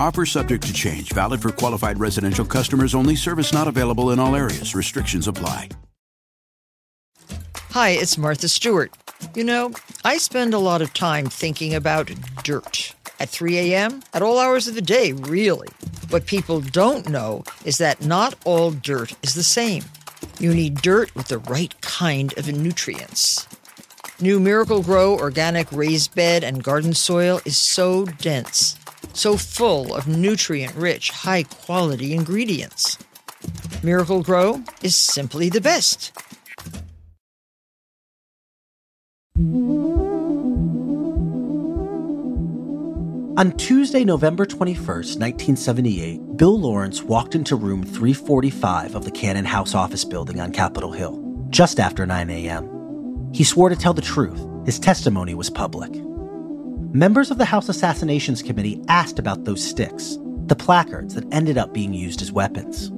Offer 0.00 0.24
subject 0.24 0.66
to 0.66 0.72
change, 0.72 1.12
valid 1.12 1.42
for 1.42 1.52
qualified 1.52 2.00
residential 2.00 2.46
customers 2.46 2.94
only, 2.94 3.14
service 3.16 3.52
not 3.52 3.68
available 3.68 4.12
in 4.12 4.18
all 4.18 4.34
areas. 4.34 4.74
Restrictions 4.74 5.28
apply. 5.28 5.68
Hi, 7.72 7.90
it's 7.90 8.16
Martha 8.16 8.48
Stewart. 8.48 8.94
You 9.34 9.44
know, 9.44 9.72
I 10.02 10.16
spend 10.16 10.54
a 10.54 10.58
lot 10.58 10.80
of 10.80 10.94
time 10.94 11.26
thinking 11.26 11.74
about 11.74 12.10
dirt. 12.42 12.94
At 13.20 13.28
3 13.28 13.58
a.m., 13.58 14.02
at 14.14 14.22
all 14.22 14.38
hours 14.38 14.66
of 14.66 14.74
the 14.74 14.80
day, 14.80 15.12
really. 15.12 15.68
What 16.08 16.24
people 16.24 16.62
don't 16.62 17.10
know 17.10 17.44
is 17.66 17.76
that 17.76 18.02
not 18.02 18.34
all 18.46 18.70
dirt 18.70 19.12
is 19.22 19.34
the 19.34 19.42
same. 19.42 19.84
You 20.38 20.54
need 20.54 20.76
dirt 20.76 21.14
with 21.14 21.28
the 21.28 21.40
right 21.40 21.78
kind 21.82 22.32
of 22.38 22.50
nutrients. 22.50 23.46
New 24.18 24.40
Miracle-Gro 24.40 25.18
organic 25.18 25.70
raised 25.70 26.14
bed 26.14 26.42
and 26.42 26.64
garden 26.64 26.94
soil 26.94 27.42
is 27.44 27.58
so 27.58 28.06
dense, 28.06 28.78
so 29.12 29.36
full 29.36 29.94
of 29.94 30.08
nutrient 30.08 30.74
rich, 30.74 31.10
high 31.10 31.44
quality 31.44 32.14
ingredients. 32.14 32.98
Miracle-Gro 33.82 34.62
is 34.82 34.94
simply 34.94 35.48
the 35.48 35.60
best. 35.60 36.12
On 43.40 43.52
Tuesday, 43.56 44.04
November 44.04 44.44
21st, 44.44 45.16
1978, 45.18 46.36
Bill 46.36 46.60
Lawrence 46.60 47.02
walked 47.02 47.34
into 47.34 47.56
room 47.56 47.82
345 47.82 48.94
of 48.94 49.06
the 49.06 49.10
Cannon 49.10 49.46
House 49.46 49.74
office 49.74 50.04
building 50.04 50.40
on 50.40 50.52
Capitol 50.52 50.92
Hill, 50.92 51.46
just 51.48 51.80
after 51.80 52.04
9 52.04 52.28
a.m. 52.28 53.30
He 53.32 53.44
swore 53.44 53.70
to 53.70 53.76
tell 53.76 53.94
the 53.94 54.02
truth. 54.02 54.46
His 54.66 54.78
testimony 54.78 55.32
was 55.32 55.48
public. 55.48 55.90
Members 56.92 57.30
of 57.30 57.38
the 57.38 57.44
House 57.44 57.68
Assassinations 57.68 58.42
Committee 58.42 58.82
asked 58.88 59.20
about 59.20 59.44
those 59.44 59.62
sticks, 59.62 60.18
the 60.46 60.56
placards 60.56 61.14
that 61.14 61.32
ended 61.32 61.56
up 61.56 61.72
being 61.72 61.94
used 61.94 62.20
as 62.20 62.32
weapons. 62.32 62.90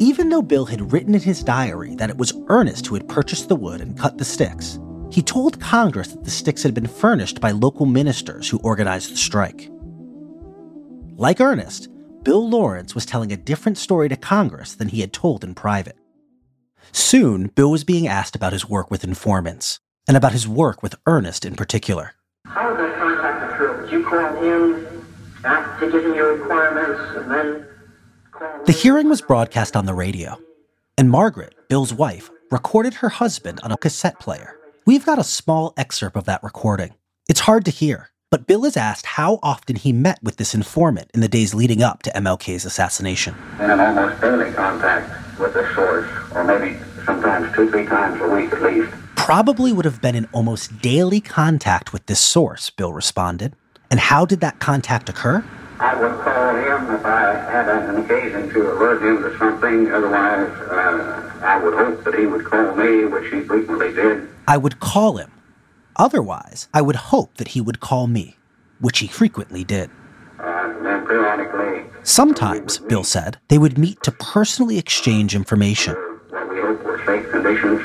Even 0.00 0.28
though 0.28 0.42
Bill 0.42 0.66
had 0.66 0.92
written 0.92 1.14
in 1.14 1.20
his 1.20 1.44
diary 1.44 1.94
that 1.94 2.10
it 2.10 2.18
was 2.18 2.32
Ernest 2.48 2.86
who 2.86 2.96
had 2.96 3.08
purchased 3.08 3.48
the 3.48 3.54
wood 3.54 3.80
and 3.80 3.96
cut 3.96 4.18
the 4.18 4.24
sticks, 4.24 4.80
he 5.12 5.22
told 5.22 5.60
Congress 5.60 6.08
that 6.08 6.24
the 6.24 6.30
sticks 6.30 6.64
had 6.64 6.74
been 6.74 6.88
furnished 6.88 7.40
by 7.40 7.52
local 7.52 7.86
ministers 7.86 8.48
who 8.48 8.58
organized 8.64 9.12
the 9.12 9.16
strike. 9.16 9.70
Like 11.16 11.40
Ernest, 11.40 11.88
Bill 12.24 12.48
Lawrence 12.48 12.96
was 12.96 13.06
telling 13.06 13.30
a 13.30 13.36
different 13.36 13.78
story 13.78 14.08
to 14.08 14.16
Congress 14.16 14.74
than 14.74 14.88
he 14.88 15.02
had 15.02 15.12
told 15.12 15.44
in 15.44 15.54
private. 15.54 15.96
Soon, 16.90 17.46
Bill 17.46 17.70
was 17.70 17.84
being 17.84 18.08
asked 18.08 18.34
about 18.34 18.52
his 18.52 18.68
work 18.68 18.90
with 18.90 19.04
informants, 19.04 19.78
and 20.08 20.16
about 20.16 20.32
his 20.32 20.48
work 20.48 20.82
with 20.82 20.96
Ernest 21.06 21.44
in 21.44 21.54
particular. 21.54 22.14
How 22.46 22.74
that 22.74 22.98
contact 22.98 23.54
occur? 23.54 23.80
Did 23.82 23.83
you 23.94 24.04
call 24.04 24.34
him, 24.42 25.06
ask 25.44 25.80
to 25.80 25.90
give 25.90 26.04
him 26.04 26.14
your 26.14 26.36
requirements, 26.36 27.00
and 27.16 27.30
then 27.30 27.66
The 28.66 28.72
hearing 28.72 29.08
was 29.08 29.22
broadcast 29.22 29.76
on 29.76 29.86
the 29.86 29.94
radio, 29.94 30.36
and 30.98 31.08
Margaret, 31.10 31.54
Bill's 31.68 31.94
wife, 31.94 32.28
recorded 32.50 32.94
her 32.94 33.08
husband 33.08 33.60
on 33.62 33.70
a 33.70 33.76
cassette 33.76 34.18
player. 34.18 34.56
We've 34.84 35.06
got 35.06 35.18
a 35.18 35.24
small 35.24 35.72
excerpt 35.76 36.16
of 36.16 36.24
that 36.24 36.42
recording. 36.42 36.94
It's 37.28 37.40
hard 37.40 37.64
to 37.66 37.70
hear, 37.70 38.10
but 38.30 38.46
Bill 38.46 38.64
is 38.64 38.76
asked 38.76 39.06
how 39.06 39.38
often 39.42 39.76
he 39.76 39.92
met 39.92 40.18
with 40.22 40.36
this 40.36 40.54
informant 40.54 41.10
in 41.14 41.20
the 41.20 41.28
days 41.28 41.54
leading 41.54 41.82
up 41.82 42.02
to 42.02 42.10
MLK's 42.10 42.64
assassination. 42.64 43.34
in 43.60 43.70
an 43.70 43.78
almost 43.80 44.20
daily 44.20 44.52
contact 44.52 45.38
with 45.38 45.54
the 45.54 45.72
source, 45.74 46.10
or 46.34 46.42
maybe 46.42 46.78
sometimes 47.06 47.54
two, 47.54 47.70
three 47.70 47.86
times 47.86 48.20
a 48.20 48.28
week 48.28 48.52
at 48.52 48.62
least. 48.62 48.90
Probably 49.14 49.72
would 49.72 49.84
have 49.84 50.02
been 50.02 50.16
in 50.16 50.26
almost 50.32 50.82
daily 50.82 51.20
contact 51.20 51.92
with 51.92 52.06
this 52.06 52.20
source, 52.20 52.70
Bill 52.70 52.92
responded. 52.92 53.54
And 53.90 54.00
how 54.00 54.24
did 54.24 54.40
that 54.40 54.58
contact 54.60 55.08
occur? 55.08 55.44
I 55.80 55.94
would 56.00 56.20
call 56.20 56.54
him 56.56 56.94
if 56.94 57.04
I 57.04 57.34
had 57.50 57.68
an 57.68 57.96
occasion 58.04 58.48
to 58.50 58.72
alert 58.72 59.02
him 59.02 59.22
to 59.22 59.38
something. 59.38 59.92
Otherwise, 59.92 60.48
uh, 60.70 61.40
I 61.42 61.58
would 61.62 61.74
hope 61.74 62.04
that 62.04 62.14
he 62.18 62.26
would 62.26 62.44
call 62.44 62.74
me, 62.74 63.04
which 63.04 63.30
he 63.32 63.40
frequently 63.40 63.92
did. 63.92 64.28
I 64.48 64.56
would 64.56 64.80
call 64.80 65.16
him. 65.18 65.30
Otherwise, 65.96 66.68
I 66.74 66.82
would 66.82 66.96
hope 66.96 67.36
that 67.36 67.48
he 67.48 67.60
would 67.60 67.80
call 67.80 68.06
me, 68.06 68.36
which 68.80 68.98
he 68.98 69.06
frequently 69.06 69.62
did. 69.64 69.90
Uh, 70.38 70.44
and 70.76 70.84
then 70.86 71.06
periodically, 71.06 71.84
Sometimes, 72.02 72.78
Bill 72.78 73.04
said, 73.04 73.38
they 73.48 73.58
would 73.58 73.78
meet 73.78 74.02
to 74.02 74.12
personally 74.12 74.76
exchange 74.78 75.34
information. 75.34 75.94
what 75.94 76.50
we 76.50 76.60
hope 76.60 76.82
were 76.82 77.02
safe 77.06 77.30
conditions, 77.30 77.80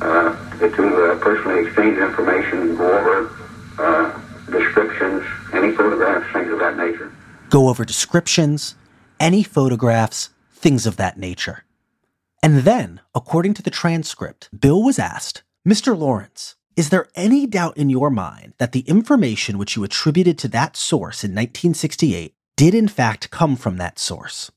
uh, 0.00 0.34
to 0.58 1.12
uh, 1.12 1.18
personally 1.20 1.66
exchange 1.66 1.98
information, 1.98 2.76
go 2.76 2.98
over 2.98 3.30
uh, 3.78 4.20
descriptions, 4.50 5.24
any 5.52 5.72
photographs, 5.72 6.32
things 6.32 6.50
of 6.52 6.58
that 6.58 6.76
nature. 6.76 7.12
go 7.50 7.68
over 7.68 7.84
descriptions, 7.84 8.74
any 9.20 9.42
photographs, 9.42 10.30
things 10.52 10.86
of 10.86 10.96
that 10.96 11.18
nature. 11.18 11.64
And 12.42 12.60
then, 12.60 13.00
according 13.14 13.54
to 13.54 13.62
the 13.62 13.70
transcript, 13.70 14.48
Bill 14.58 14.82
was 14.82 14.98
asked, 14.98 15.42
Mr. 15.68 15.96
Lawrence, 15.96 16.56
is 16.74 16.88
there 16.88 17.08
any 17.14 17.46
doubt 17.46 17.76
in 17.76 17.90
your 17.90 18.10
mind 18.10 18.54
that 18.58 18.72
the 18.72 18.80
information 18.80 19.58
which 19.58 19.76
you 19.76 19.84
attributed 19.84 20.38
to 20.38 20.48
that 20.48 20.76
source 20.76 21.22
in 21.22 21.32
1968 21.32 22.34
did 22.56 22.74
in 22.74 22.88
fact 22.88 23.30
come 23.30 23.56
from 23.56 23.76
that 23.76 23.98
source? 23.98 24.50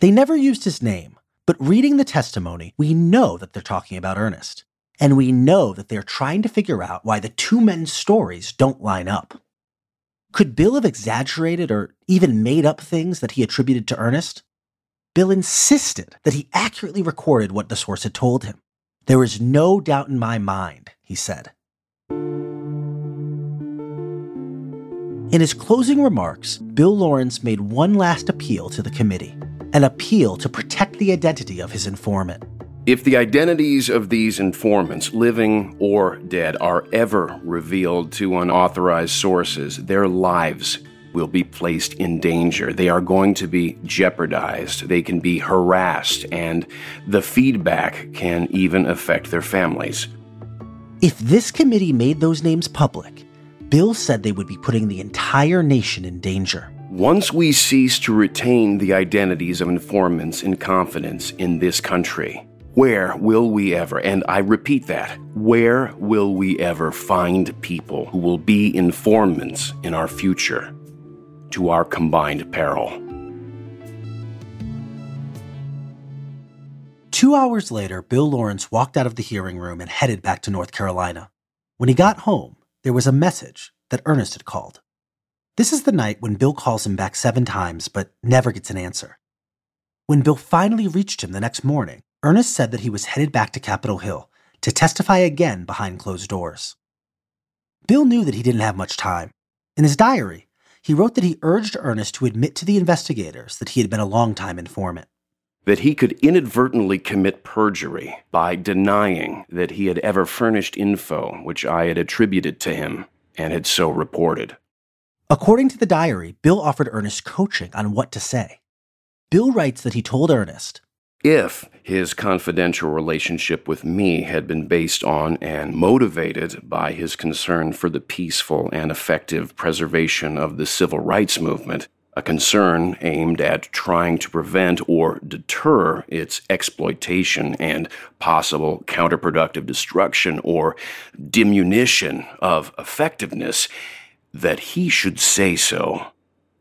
They 0.00 0.10
never 0.10 0.36
used 0.36 0.64
his 0.64 0.82
name, 0.82 1.18
but 1.46 1.56
reading 1.58 1.96
the 1.96 2.04
testimony, 2.04 2.74
we 2.76 2.94
know 2.94 3.38
that 3.38 3.52
they're 3.54 3.62
talking 3.62 3.96
about 3.96 4.18
Ernest. 4.18 4.64
And 5.00 5.16
we 5.16 5.32
know 5.32 5.72
that 5.72 5.88
they're 5.88 6.02
trying 6.02 6.42
to 6.42 6.48
figure 6.48 6.82
out 6.82 7.04
why 7.04 7.20
the 7.20 7.28
two 7.28 7.60
men's 7.60 7.92
stories 7.92 8.52
don't 8.52 8.82
line 8.82 9.08
up. 9.08 9.40
Could 10.38 10.54
Bill 10.54 10.76
have 10.76 10.84
exaggerated 10.84 11.72
or 11.72 11.96
even 12.06 12.44
made 12.44 12.64
up 12.64 12.80
things 12.80 13.18
that 13.18 13.32
he 13.32 13.42
attributed 13.42 13.88
to 13.88 13.98
Ernest? 13.98 14.44
Bill 15.12 15.32
insisted 15.32 16.14
that 16.22 16.32
he 16.32 16.48
accurately 16.52 17.02
recorded 17.02 17.50
what 17.50 17.68
the 17.68 17.74
source 17.74 18.04
had 18.04 18.14
told 18.14 18.44
him. 18.44 18.62
There 19.06 19.24
is 19.24 19.40
no 19.40 19.80
doubt 19.80 20.06
in 20.06 20.16
my 20.16 20.38
mind, 20.38 20.92
he 21.02 21.16
said. 21.16 21.50
In 25.32 25.40
his 25.40 25.54
closing 25.54 26.04
remarks, 26.04 26.58
Bill 26.58 26.96
Lawrence 26.96 27.42
made 27.42 27.58
one 27.60 27.94
last 27.94 28.28
appeal 28.28 28.68
to 28.70 28.80
the 28.80 28.92
committee 28.92 29.36
an 29.72 29.82
appeal 29.82 30.36
to 30.36 30.48
protect 30.48 31.00
the 31.00 31.10
identity 31.10 31.58
of 31.58 31.72
his 31.72 31.88
informant. 31.88 32.44
If 32.88 33.04
the 33.04 33.18
identities 33.18 33.90
of 33.90 34.08
these 34.08 34.40
informants, 34.40 35.12
living 35.12 35.76
or 35.78 36.16
dead, 36.16 36.56
are 36.58 36.86
ever 36.90 37.38
revealed 37.44 38.12
to 38.12 38.38
unauthorized 38.38 39.12
sources, 39.12 39.76
their 39.76 40.08
lives 40.08 40.78
will 41.12 41.26
be 41.26 41.44
placed 41.44 41.92
in 41.92 42.18
danger. 42.18 42.72
They 42.72 42.88
are 42.88 43.02
going 43.02 43.34
to 43.34 43.46
be 43.46 43.76
jeopardized. 43.84 44.88
They 44.88 45.02
can 45.02 45.20
be 45.20 45.38
harassed, 45.38 46.24
and 46.32 46.66
the 47.06 47.20
feedback 47.20 48.14
can 48.14 48.48
even 48.52 48.86
affect 48.86 49.30
their 49.30 49.42
families. 49.42 50.08
If 51.02 51.18
this 51.18 51.50
committee 51.50 51.92
made 51.92 52.20
those 52.20 52.42
names 52.42 52.68
public, 52.68 53.26
Bill 53.68 53.92
said 53.92 54.22
they 54.22 54.32
would 54.32 54.48
be 54.48 54.56
putting 54.56 54.88
the 54.88 55.00
entire 55.00 55.62
nation 55.62 56.06
in 56.06 56.20
danger. 56.20 56.72
Once 56.88 57.34
we 57.34 57.52
cease 57.52 57.98
to 57.98 58.14
retain 58.14 58.78
the 58.78 58.94
identities 58.94 59.60
of 59.60 59.68
informants 59.68 60.42
in 60.42 60.56
confidence 60.56 61.32
in 61.32 61.58
this 61.58 61.82
country, 61.82 62.47
where 62.78 63.16
will 63.16 63.50
we 63.50 63.74
ever, 63.74 63.98
and 63.98 64.22
I 64.28 64.38
repeat 64.38 64.86
that, 64.86 65.18
where 65.34 65.92
will 65.96 66.36
we 66.36 66.56
ever 66.60 66.92
find 66.92 67.60
people 67.60 68.06
who 68.06 68.18
will 68.18 68.38
be 68.38 68.72
informants 68.76 69.72
in 69.82 69.94
our 69.94 70.06
future 70.06 70.72
to 71.50 71.70
our 71.70 71.84
combined 71.84 72.52
peril? 72.52 72.90
Two 77.10 77.34
hours 77.34 77.72
later, 77.72 78.00
Bill 78.00 78.30
Lawrence 78.30 78.70
walked 78.70 78.96
out 78.96 79.08
of 79.08 79.16
the 79.16 79.24
hearing 79.24 79.58
room 79.58 79.80
and 79.80 79.90
headed 79.90 80.22
back 80.22 80.40
to 80.42 80.52
North 80.52 80.70
Carolina. 80.70 81.32
When 81.78 81.88
he 81.88 81.96
got 81.96 82.18
home, 82.18 82.58
there 82.84 82.92
was 82.92 83.08
a 83.08 83.12
message 83.26 83.72
that 83.90 84.02
Ernest 84.06 84.34
had 84.34 84.44
called. 84.44 84.82
This 85.56 85.72
is 85.72 85.82
the 85.82 85.90
night 85.90 86.18
when 86.20 86.36
Bill 86.36 86.54
calls 86.54 86.86
him 86.86 86.94
back 86.94 87.16
seven 87.16 87.44
times 87.44 87.88
but 87.88 88.12
never 88.22 88.52
gets 88.52 88.70
an 88.70 88.78
answer. 88.78 89.18
When 90.06 90.20
Bill 90.20 90.36
finally 90.36 90.86
reached 90.86 91.24
him 91.24 91.32
the 91.32 91.40
next 91.40 91.64
morning, 91.64 92.02
Ernest 92.24 92.52
said 92.52 92.72
that 92.72 92.80
he 92.80 92.90
was 92.90 93.04
headed 93.04 93.30
back 93.30 93.52
to 93.52 93.60
Capitol 93.60 93.98
Hill 93.98 94.28
to 94.60 94.72
testify 94.72 95.18
again 95.18 95.64
behind 95.64 96.00
closed 96.00 96.28
doors. 96.28 96.74
Bill 97.86 98.04
knew 98.04 98.24
that 98.24 98.34
he 98.34 98.42
didn't 98.42 98.60
have 98.60 98.76
much 98.76 98.96
time. 98.96 99.30
In 99.76 99.84
his 99.84 99.96
diary, 99.96 100.48
he 100.82 100.94
wrote 100.94 101.14
that 101.14 101.22
he 101.22 101.38
urged 101.42 101.76
Ernest 101.78 102.16
to 102.16 102.26
admit 102.26 102.56
to 102.56 102.64
the 102.64 102.76
investigators 102.76 103.58
that 103.58 103.70
he 103.70 103.80
had 103.80 103.88
been 103.88 104.00
a 104.00 104.04
longtime 104.04 104.58
informant. 104.58 105.06
That 105.64 105.80
he 105.80 105.94
could 105.94 106.12
inadvertently 106.20 106.98
commit 106.98 107.44
perjury 107.44 108.16
by 108.32 108.56
denying 108.56 109.44
that 109.48 109.72
he 109.72 109.86
had 109.86 109.98
ever 110.00 110.26
furnished 110.26 110.76
info 110.76 111.40
which 111.44 111.64
I 111.64 111.86
had 111.86 111.98
attributed 111.98 112.58
to 112.60 112.74
him 112.74 113.04
and 113.36 113.52
had 113.52 113.66
so 113.66 113.90
reported. 113.90 114.56
According 115.30 115.68
to 115.68 115.78
the 115.78 115.86
diary, 115.86 116.34
Bill 116.42 116.60
offered 116.60 116.88
Ernest 116.90 117.24
coaching 117.24 117.70
on 117.74 117.92
what 117.92 118.10
to 118.12 118.18
say. 118.20 118.60
Bill 119.30 119.52
writes 119.52 119.82
that 119.82 119.94
he 119.94 120.02
told 120.02 120.30
Ernest, 120.30 120.80
If 121.22 121.68
his 121.88 122.12
confidential 122.12 122.90
relationship 122.90 123.66
with 123.66 123.82
me 123.82 124.20
had 124.20 124.46
been 124.46 124.66
based 124.66 125.02
on 125.02 125.38
and 125.40 125.74
motivated 125.74 126.60
by 126.68 126.92
his 126.92 127.16
concern 127.16 127.72
for 127.72 127.88
the 127.88 127.98
peaceful 127.98 128.68
and 128.74 128.90
effective 128.90 129.56
preservation 129.56 130.36
of 130.36 130.58
the 130.58 130.66
civil 130.66 130.98
rights 130.98 131.40
movement, 131.40 131.88
a 132.12 132.20
concern 132.20 132.94
aimed 133.00 133.40
at 133.40 133.62
trying 133.72 134.18
to 134.18 134.28
prevent 134.28 134.86
or 134.86 135.18
deter 135.26 136.04
its 136.08 136.42
exploitation 136.50 137.54
and 137.54 137.88
possible 138.18 138.84
counterproductive 138.86 139.64
destruction 139.64 140.42
or 140.44 140.76
diminution 141.30 142.26
of 142.40 142.70
effectiveness, 142.78 143.66
that 144.34 144.60
he 144.60 144.90
should 144.90 145.18
say 145.18 145.56
so. 145.56 146.08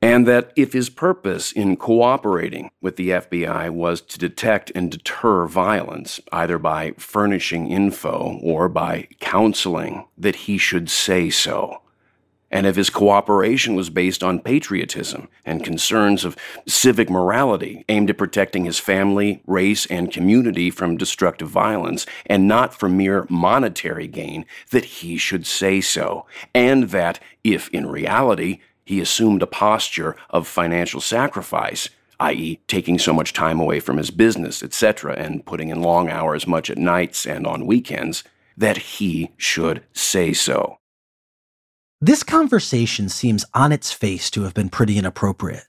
And 0.02 0.28
that 0.28 0.54
if 0.56 0.74
his 0.74 0.90
purpose 0.90 1.52
in 1.52 1.76
cooperating 1.76 2.70
with 2.82 2.98
the 2.98 3.10
FBI 3.10 3.72
was 3.72 4.00
to 4.02 4.20
detect 4.20 4.72
and 4.76 4.92
deter 4.92 5.48
violence, 5.48 6.20
either 6.32 6.60
by 6.60 6.92
furnishing 6.98 7.72
info 7.72 8.40
or 8.44 8.70
by 8.70 9.08
counseling, 9.20 10.06
that 10.18 10.36
he 10.36 10.58
should 10.58 10.90
say 10.90 11.30
so. 11.32 11.82
And 12.50 12.66
if 12.66 12.78
his 12.78 12.90
cooperation 12.90 13.76
was 13.76 13.90
based 13.90 14.24
on 14.24 14.40
patriotism 14.40 15.28
and 15.46 15.64
concerns 15.64 16.24
of 16.24 16.38
civic 16.66 17.10
morality 17.10 17.84
aimed 17.90 18.10
at 18.10 18.18
protecting 18.18 18.64
his 18.64 18.80
family, 18.80 19.42
race, 19.46 19.86
and 19.88 20.12
community 20.12 20.70
from 20.70 20.96
destructive 20.96 21.50
violence, 21.50 22.06
and 22.26 22.48
not 22.48 22.74
for 22.74 22.88
mere 22.88 23.26
monetary 23.30 24.08
gain, 24.08 24.46
that 24.70 24.86
he 24.86 25.18
should 25.18 25.46
say 25.46 25.82
so, 25.82 26.26
and 26.54 26.92
that 26.92 27.20
if 27.44 27.68
in 27.70 27.86
reality 27.86 28.60
he 28.88 29.02
assumed 29.02 29.44
a 29.44 29.48
posture 29.48 30.16
of 30.30 30.48
financial 30.48 31.02
sacrifice, 31.02 31.90
i.e., 32.22 32.62
taking 32.68 32.98
so 32.98 33.12
much 33.12 33.34
time 33.34 33.60
away 33.60 33.82
from 33.82 33.98
his 33.98 34.12
business, 34.12 34.64
etc., 34.64 35.14
and 35.14 35.46
putting 35.46 35.68
in 35.68 35.82
long 35.82 36.10
hours 36.10 36.48
much 36.48 36.70
at 36.70 36.78
nights 36.78 37.26
and 37.26 37.46
on 37.46 37.68
weekends, 37.68 38.24
that 38.56 38.78
he 38.78 39.32
should 39.36 39.84
say 39.92 40.32
so. 40.32 40.78
This 42.00 42.24
conversation 42.24 43.10
seems 43.10 43.44
on 43.54 43.74
its 43.74 43.92
face 43.92 44.30
to 44.32 44.44
have 44.44 44.54
been 44.54 44.70
pretty 44.70 44.98
inappropriate. 44.98 45.66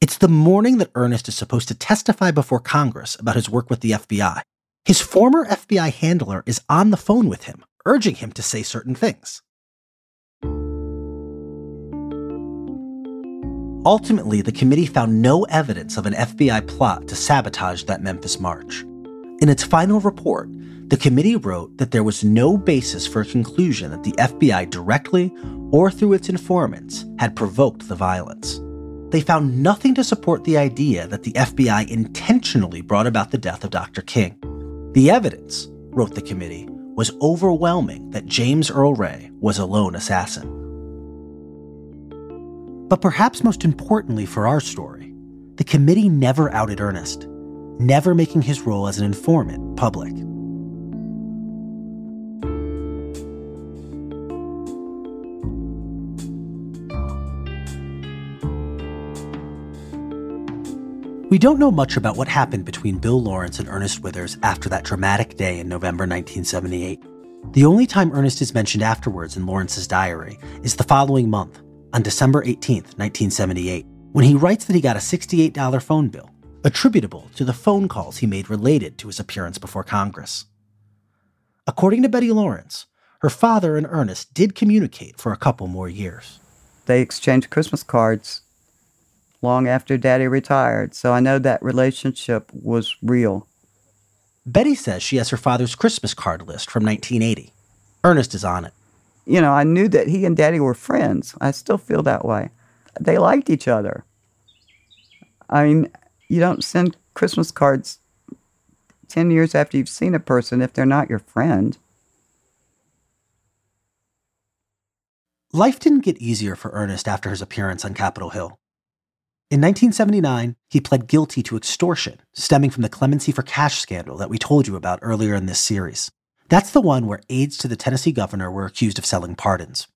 It's 0.00 0.18
the 0.18 0.26
morning 0.26 0.78
that 0.78 0.90
Ernest 0.96 1.28
is 1.28 1.36
supposed 1.36 1.68
to 1.68 1.74
testify 1.74 2.32
before 2.32 2.58
Congress 2.58 3.16
about 3.20 3.36
his 3.36 3.48
work 3.48 3.70
with 3.70 3.80
the 3.80 3.92
FBI. 3.92 4.42
His 4.84 5.00
former 5.00 5.46
FBI 5.46 5.92
handler 5.92 6.42
is 6.46 6.62
on 6.68 6.90
the 6.90 6.96
phone 6.96 7.28
with 7.28 7.44
him, 7.44 7.64
urging 7.84 8.16
him 8.16 8.32
to 8.32 8.42
say 8.42 8.64
certain 8.64 8.96
things. 8.96 9.40
Ultimately, 13.86 14.42
the 14.42 14.50
committee 14.50 14.84
found 14.84 15.22
no 15.22 15.44
evidence 15.44 15.96
of 15.96 16.06
an 16.06 16.14
FBI 16.14 16.66
plot 16.66 17.06
to 17.06 17.14
sabotage 17.14 17.84
that 17.84 18.02
Memphis 18.02 18.40
march. 18.40 18.82
In 19.38 19.48
its 19.48 19.62
final 19.62 20.00
report, 20.00 20.48
the 20.88 20.96
committee 20.96 21.36
wrote 21.36 21.76
that 21.78 21.92
there 21.92 22.02
was 22.02 22.24
no 22.24 22.56
basis 22.56 23.06
for 23.06 23.20
a 23.20 23.24
conclusion 23.24 23.92
that 23.92 24.02
the 24.02 24.10
FBI 24.14 24.70
directly 24.70 25.32
or 25.70 25.88
through 25.92 26.14
its 26.14 26.28
informants 26.28 27.04
had 27.20 27.36
provoked 27.36 27.86
the 27.86 27.94
violence. 27.94 28.60
They 29.12 29.20
found 29.20 29.62
nothing 29.62 29.94
to 29.94 30.02
support 30.02 30.42
the 30.42 30.58
idea 30.58 31.06
that 31.06 31.22
the 31.22 31.32
FBI 31.34 31.88
intentionally 31.88 32.80
brought 32.80 33.06
about 33.06 33.30
the 33.30 33.38
death 33.38 33.62
of 33.62 33.70
Dr. 33.70 34.02
King. 34.02 34.36
The 34.94 35.12
evidence, 35.12 35.68
wrote 35.90 36.16
the 36.16 36.22
committee, 36.22 36.66
was 36.68 37.12
overwhelming 37.22 38.10
that 38.10 38.26
James 38.26 38.68
Earl 38.68 38.94
Ray 38.94 39.30
was 39.38 39.58
a 39.58 39.64
lone 39.64 39.94
assassin. 39.94 40.65
But 42.88 43.00
perhaps 43.00 43.42
most 43.42 43.64
importantly 43.64 44.26
for 44.26 44.46
our 44.46 44.60
story, 44.60 45.12
the 45.56 45.64
committee 45.64 46.08
never 46.08 46.52
outed 46.52 46.80
Ernest, 46.80 47.26
never 47.80 48.14
making 48.14 48.42
his 48.42 48.60
role 48.62 48.86
as 48.86 48.98
an 48.98 49.04
informant 49.04 49.76
public. 49.76 50.12
We 61.28 61.38
don't 61.38 61.58
know 61.58 61.72
much 61.72 61.96
about 61.96 62.16
what 62.16 62.28
happened 62.28 62.64
between 62.64 62.98
Bill 62.98 63.20
Lawrence 63.20 63.58
and 63.58 63.68
Ernest 63.68 64.00
Withers 64.00 64.38
after 64.44 64.68
that 64.68 64.84
dramatic 64.84 65.36
day 65.36 65.58
in 65.58 65.68
November 65.68 66.02
1978. 66.02 67.02
The 67.52 67.64
only 67.64 67.86
time 67.86 68.12
Ernest 68.12 68.40
is 68.40 68.54
mentioned 68.54 68.84
afterwards 68.84 69.36
in 69.36 69.44
Lawrence's 69.44 69.88
diary 69.88 70.38
is 70.62 70.76
the 70.76 70.84
following 70.84 71.28
month, 71.28 71.60
on 71.96 72.02
December 72.02 72.44
18, 72.44 72.82
1978, 72.98 73.86
when 74.12 74.26
he 74.26 74.34
writes 74.34 74.66
that 74.66 74.76
he 74.76 74.82
got 74.82 74.96
a 74.96 74.98
$68 74.98 75.82
phone 75.82 76.08
bill, 76.08 76.28
attributable 76.62 77.30
to 77.34 77.42
the 77.42 77.54
phone 77.54 77.88
calls 77.88 78.18
he 78.18 78.26
made 78.26 78.50
related 78.50 78.98
to 78.98 79.06
his 79.06 79.18
appearance 79.18 79.56
before 79.56 79.82
Congress. 79.82 80.44
According 81.66 82.02
to 82.02 82.10
Betty 82.10 82.30
Lawrence, 82.30 82.84
her 83.20 83.30
father 83.30 83.78
and 83.78 83.86
Ernest 83.88 84.34
did 84.34 84.54
communicate 84.54 85.18
for 85.18 85.32
a 85.32 85.38
couple 85.38 85.68
more 85.68 85.88
years. 85.88 86.38
They 86.84 87.00
exchanged 87.00 87.48
Christmas 87.48 87.82
cards 87.82 88.42
long 89.40 89.66
after 89.66 89.96
daddy 89.96 90.28
retired. 90.28 90.94
So 90.94 91.14
I 91.14 91.20
know 91.20 91.38
that 91.38 91.62
relationship 91.62 92.52
was 92.52 92.94
real. 93.02 93.48
Betty 94.44 94.74
says 94.74 95.02
she 95.02 95.16
has 95.16 95.30
her 95.30 95.38
father's 95.38 95.74
Christmas 95.74 96.12
card 96.12 96.42
list 96.42 96.70
from 96.70 96.84
1980. 96.84 97.54
Ernest 98.04 98.34
is 98.34 98.44
on 98.44 98.66
it. 98.66 98.74
You 99.26 99.40
know, 99.40 99.52
I 99.52 99.64
knew 99.64 99.88
that 99.88 100.08
he 100.08 100.24
and 100.24 100.36
daddy 100.36 100.60
were 100.60 100.74
friends. 100.74 101.34
I 101.40 101.50
still 101.50 101.78
feel 101.78 102.02
that 102.04 102.24
way. 102.24 102.50
They 103.00 103.18
liked 103.18 103.50
each 103.50 103.66
other. 103.68 104.04
I 105.50 105.64
mean, 105.64 105.90
you 106.28 106.40
don't 106.40 106.64
send 106.64 106.96
Christmas 107.14 107.50
cards 107.50 107.98
10 109.08 109.30
years 109.30 109.54
after 109.54 109.76
you've 109.76 109.88
seen 109.88 110.14
a 110.14 110.20
person 110.20 110.62
if 110.62 110.72
they're 110.72 110.86
not 110.86 111.10
your 111.10 111.18
friend. 111.18 111.76
Life 115.52 115.80
didn't 115.80 116.04
get 116.04 116.18
easier 116.18 116.54
for 116.54 116.70
Ernest 116.72 117.08
after 117.08 117.30
his 117.30 117.42
appearance 117.42 117.84
on 117.84 117.94
Capitol 117.94 118.30
Hill. 118.30 118.58
In 119.48 119.60
1979, 119.60 120.56
he 120.68 120.80
pled 120.80 121.06
guilty 121.06 121.42
to 121.44 121.56
extortion 121.56 122.20
stemming 122.34 122.70
from 122.70 122.82
the 122.82 122.88
clemency 122.88 123.32
for 123.32 123.42
cash 123.42 123.78
scandal 123.78 124.16
that 124.16 124.28
we 124.28 124.38
told 124.38 124.66
you 124.66 124.76
about 124.76 124.98
earlier 125.02 125.34
in 125.34 125.46
this 125.46 125.60
series. 125.60 126.10
That's 126.48 126.70
the 126.70 126.80
one 126.80 127.06
where 127.06 127.20
aides 127.28 127.56
to 127.58 127.68
the 127.68 127.76
Tennessee 127.76 128.12
governor 128.12 128.50
were 128.50 128.66
accused 128.66 128.98
of 128.98 129.06
selling 129.06 129.34
pardons. 129.34 129.88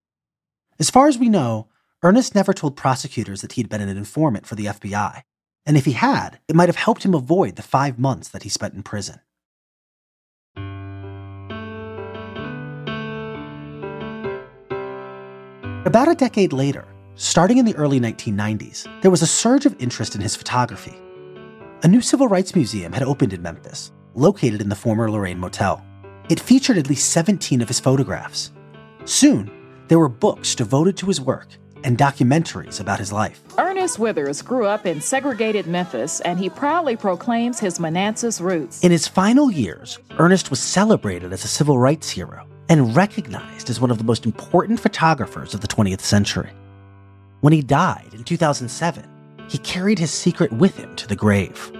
As 0.79 0.91
far 0.91 1.09
as 1.09 1.19
we 1.19 1.29
know, 1.29 1.69
Ernest 2.03 2.35
never 2.35 2.53
told 2.53 2.77
prosecutors 2.77 3.43
that 3.43 3.53
he'd 3.53 3.69
been 3.69 3.81
an 3.81 3.89
informant 3.89 4.47
for 4.47 4.55
the 4.55 4.67
FBI, 4.67 5.23
and 5.67 5.77
if 5.77 5.85
he 5.85 5.93
had, 5.93 6.41
it 6.49 6.57
might 6.57 6.69
have 6.69 6.77
helped 6.77 7.05
him 7.05 7.15
avoid 7.15 7.57
the 7.57 7.63
five 7.63 7.99
months 7.99 8.29
that 8.29 8.43
he 8.43 8.49
spent 8.49 8.75
in 8.75 8.83
prison. 8.83 9.21
About 15.87 16.09
a 16.09 16.15
decade 16.15 16.53
later, 16.53 16.87
Starting 17.21 17.59
in 17.59 17.67
the 17.67 17.77
early 17.77 18.01
1990s, 18.01 18.89
there 19.03 19.11
was 19.11 19.21
a 19.21 19.27
surge 19.27 19.67
of 19.67 19.77
interest 19.79 20.15
in 20.15 20.23
his 20.23 20.35
photography. 20.35 20.95
A 21.83 21.89
new 21.89 22.01
civil 22.01 22.29
rights 22.29 22.55
museum 22.55 22.95
had 22.95 23.03
opened 23.03 23.35
in 23.35 23.43
Memphis, 23.43 23.93
located 24.15 24.63
in 24.63 24.71
the 24.71 24.75
former 24.75 25.11
Lorraine 25.11 25.39
Motel. 25.39 25.85
It 26.31 26.39
featured 26.39 26.79
at 26.79 26.89
least 26.89 27.11
17 27.11 27.61
of 27.61 27.67
his 27.67 27.81
photographs. 27.81 28.53
Soon, 29.05 29.51
there 29.89 29.99
were 29.99 30.09
books 30.09 30.55
devoted 30.55 30.97
to 30.99 31.07
his 31.07 31.21
work 31.21 31.49
and 31.83 31.99
documentaries 31.99 32.81
about 32.81 33.01
his 33.01 33.13
life. 33.13 33.43
Ernest 33.59 33.99
Withers 33.99 34.41
grew 34.41 34.65
up 34.67 34.87
in 34.87 35.01
segregated 35.01 35.67
Memphis, 35.67 36.21
and 36.21 36.39
he 36.39 36.49
proudly 36.49 36.95
proclaims 36.95 37.59
his 37.59 37.81
Manassas 37.81 38.41
roots. 38.41 38.85
In 38.85 38.93
his 38.93 39.09
final 39.09 39.51
years, 39.51 39.99
Ernest 40.19 40.51
was 40.51 40.61
celebrated 40.61 41.33
as 41.33 41.45
a 41.45 41.49
civil 41.49 41.79
rights 41.79 42.09
hero 42.09 42.47
and 42.69 42.95
recognized 42.95 43.69
as 43.69 43.81
one 43.81 43.91
of 43.91 43.99
the 43.99 44.05
most 44.05 44.25
important 44.25 44.79
photographers 44.79 45.53
of 45.53 45.63
the 45.63 45.69
20th 45.69 46.03
century. 46.03 46.51
When 47.41 47.53
he 47.53 47.63
died 47.63 48.11
in 48.13 48.23
2007, 48.23 49.05
he 49.49 49.59
carried 49.59 49.99
his 49.99 50.13
secret 50.13 50.53
with 50.53 50.77
him 50.77 50.95
to 50.95 51.09
the 51.09 51.17
grave. 51.17 51.73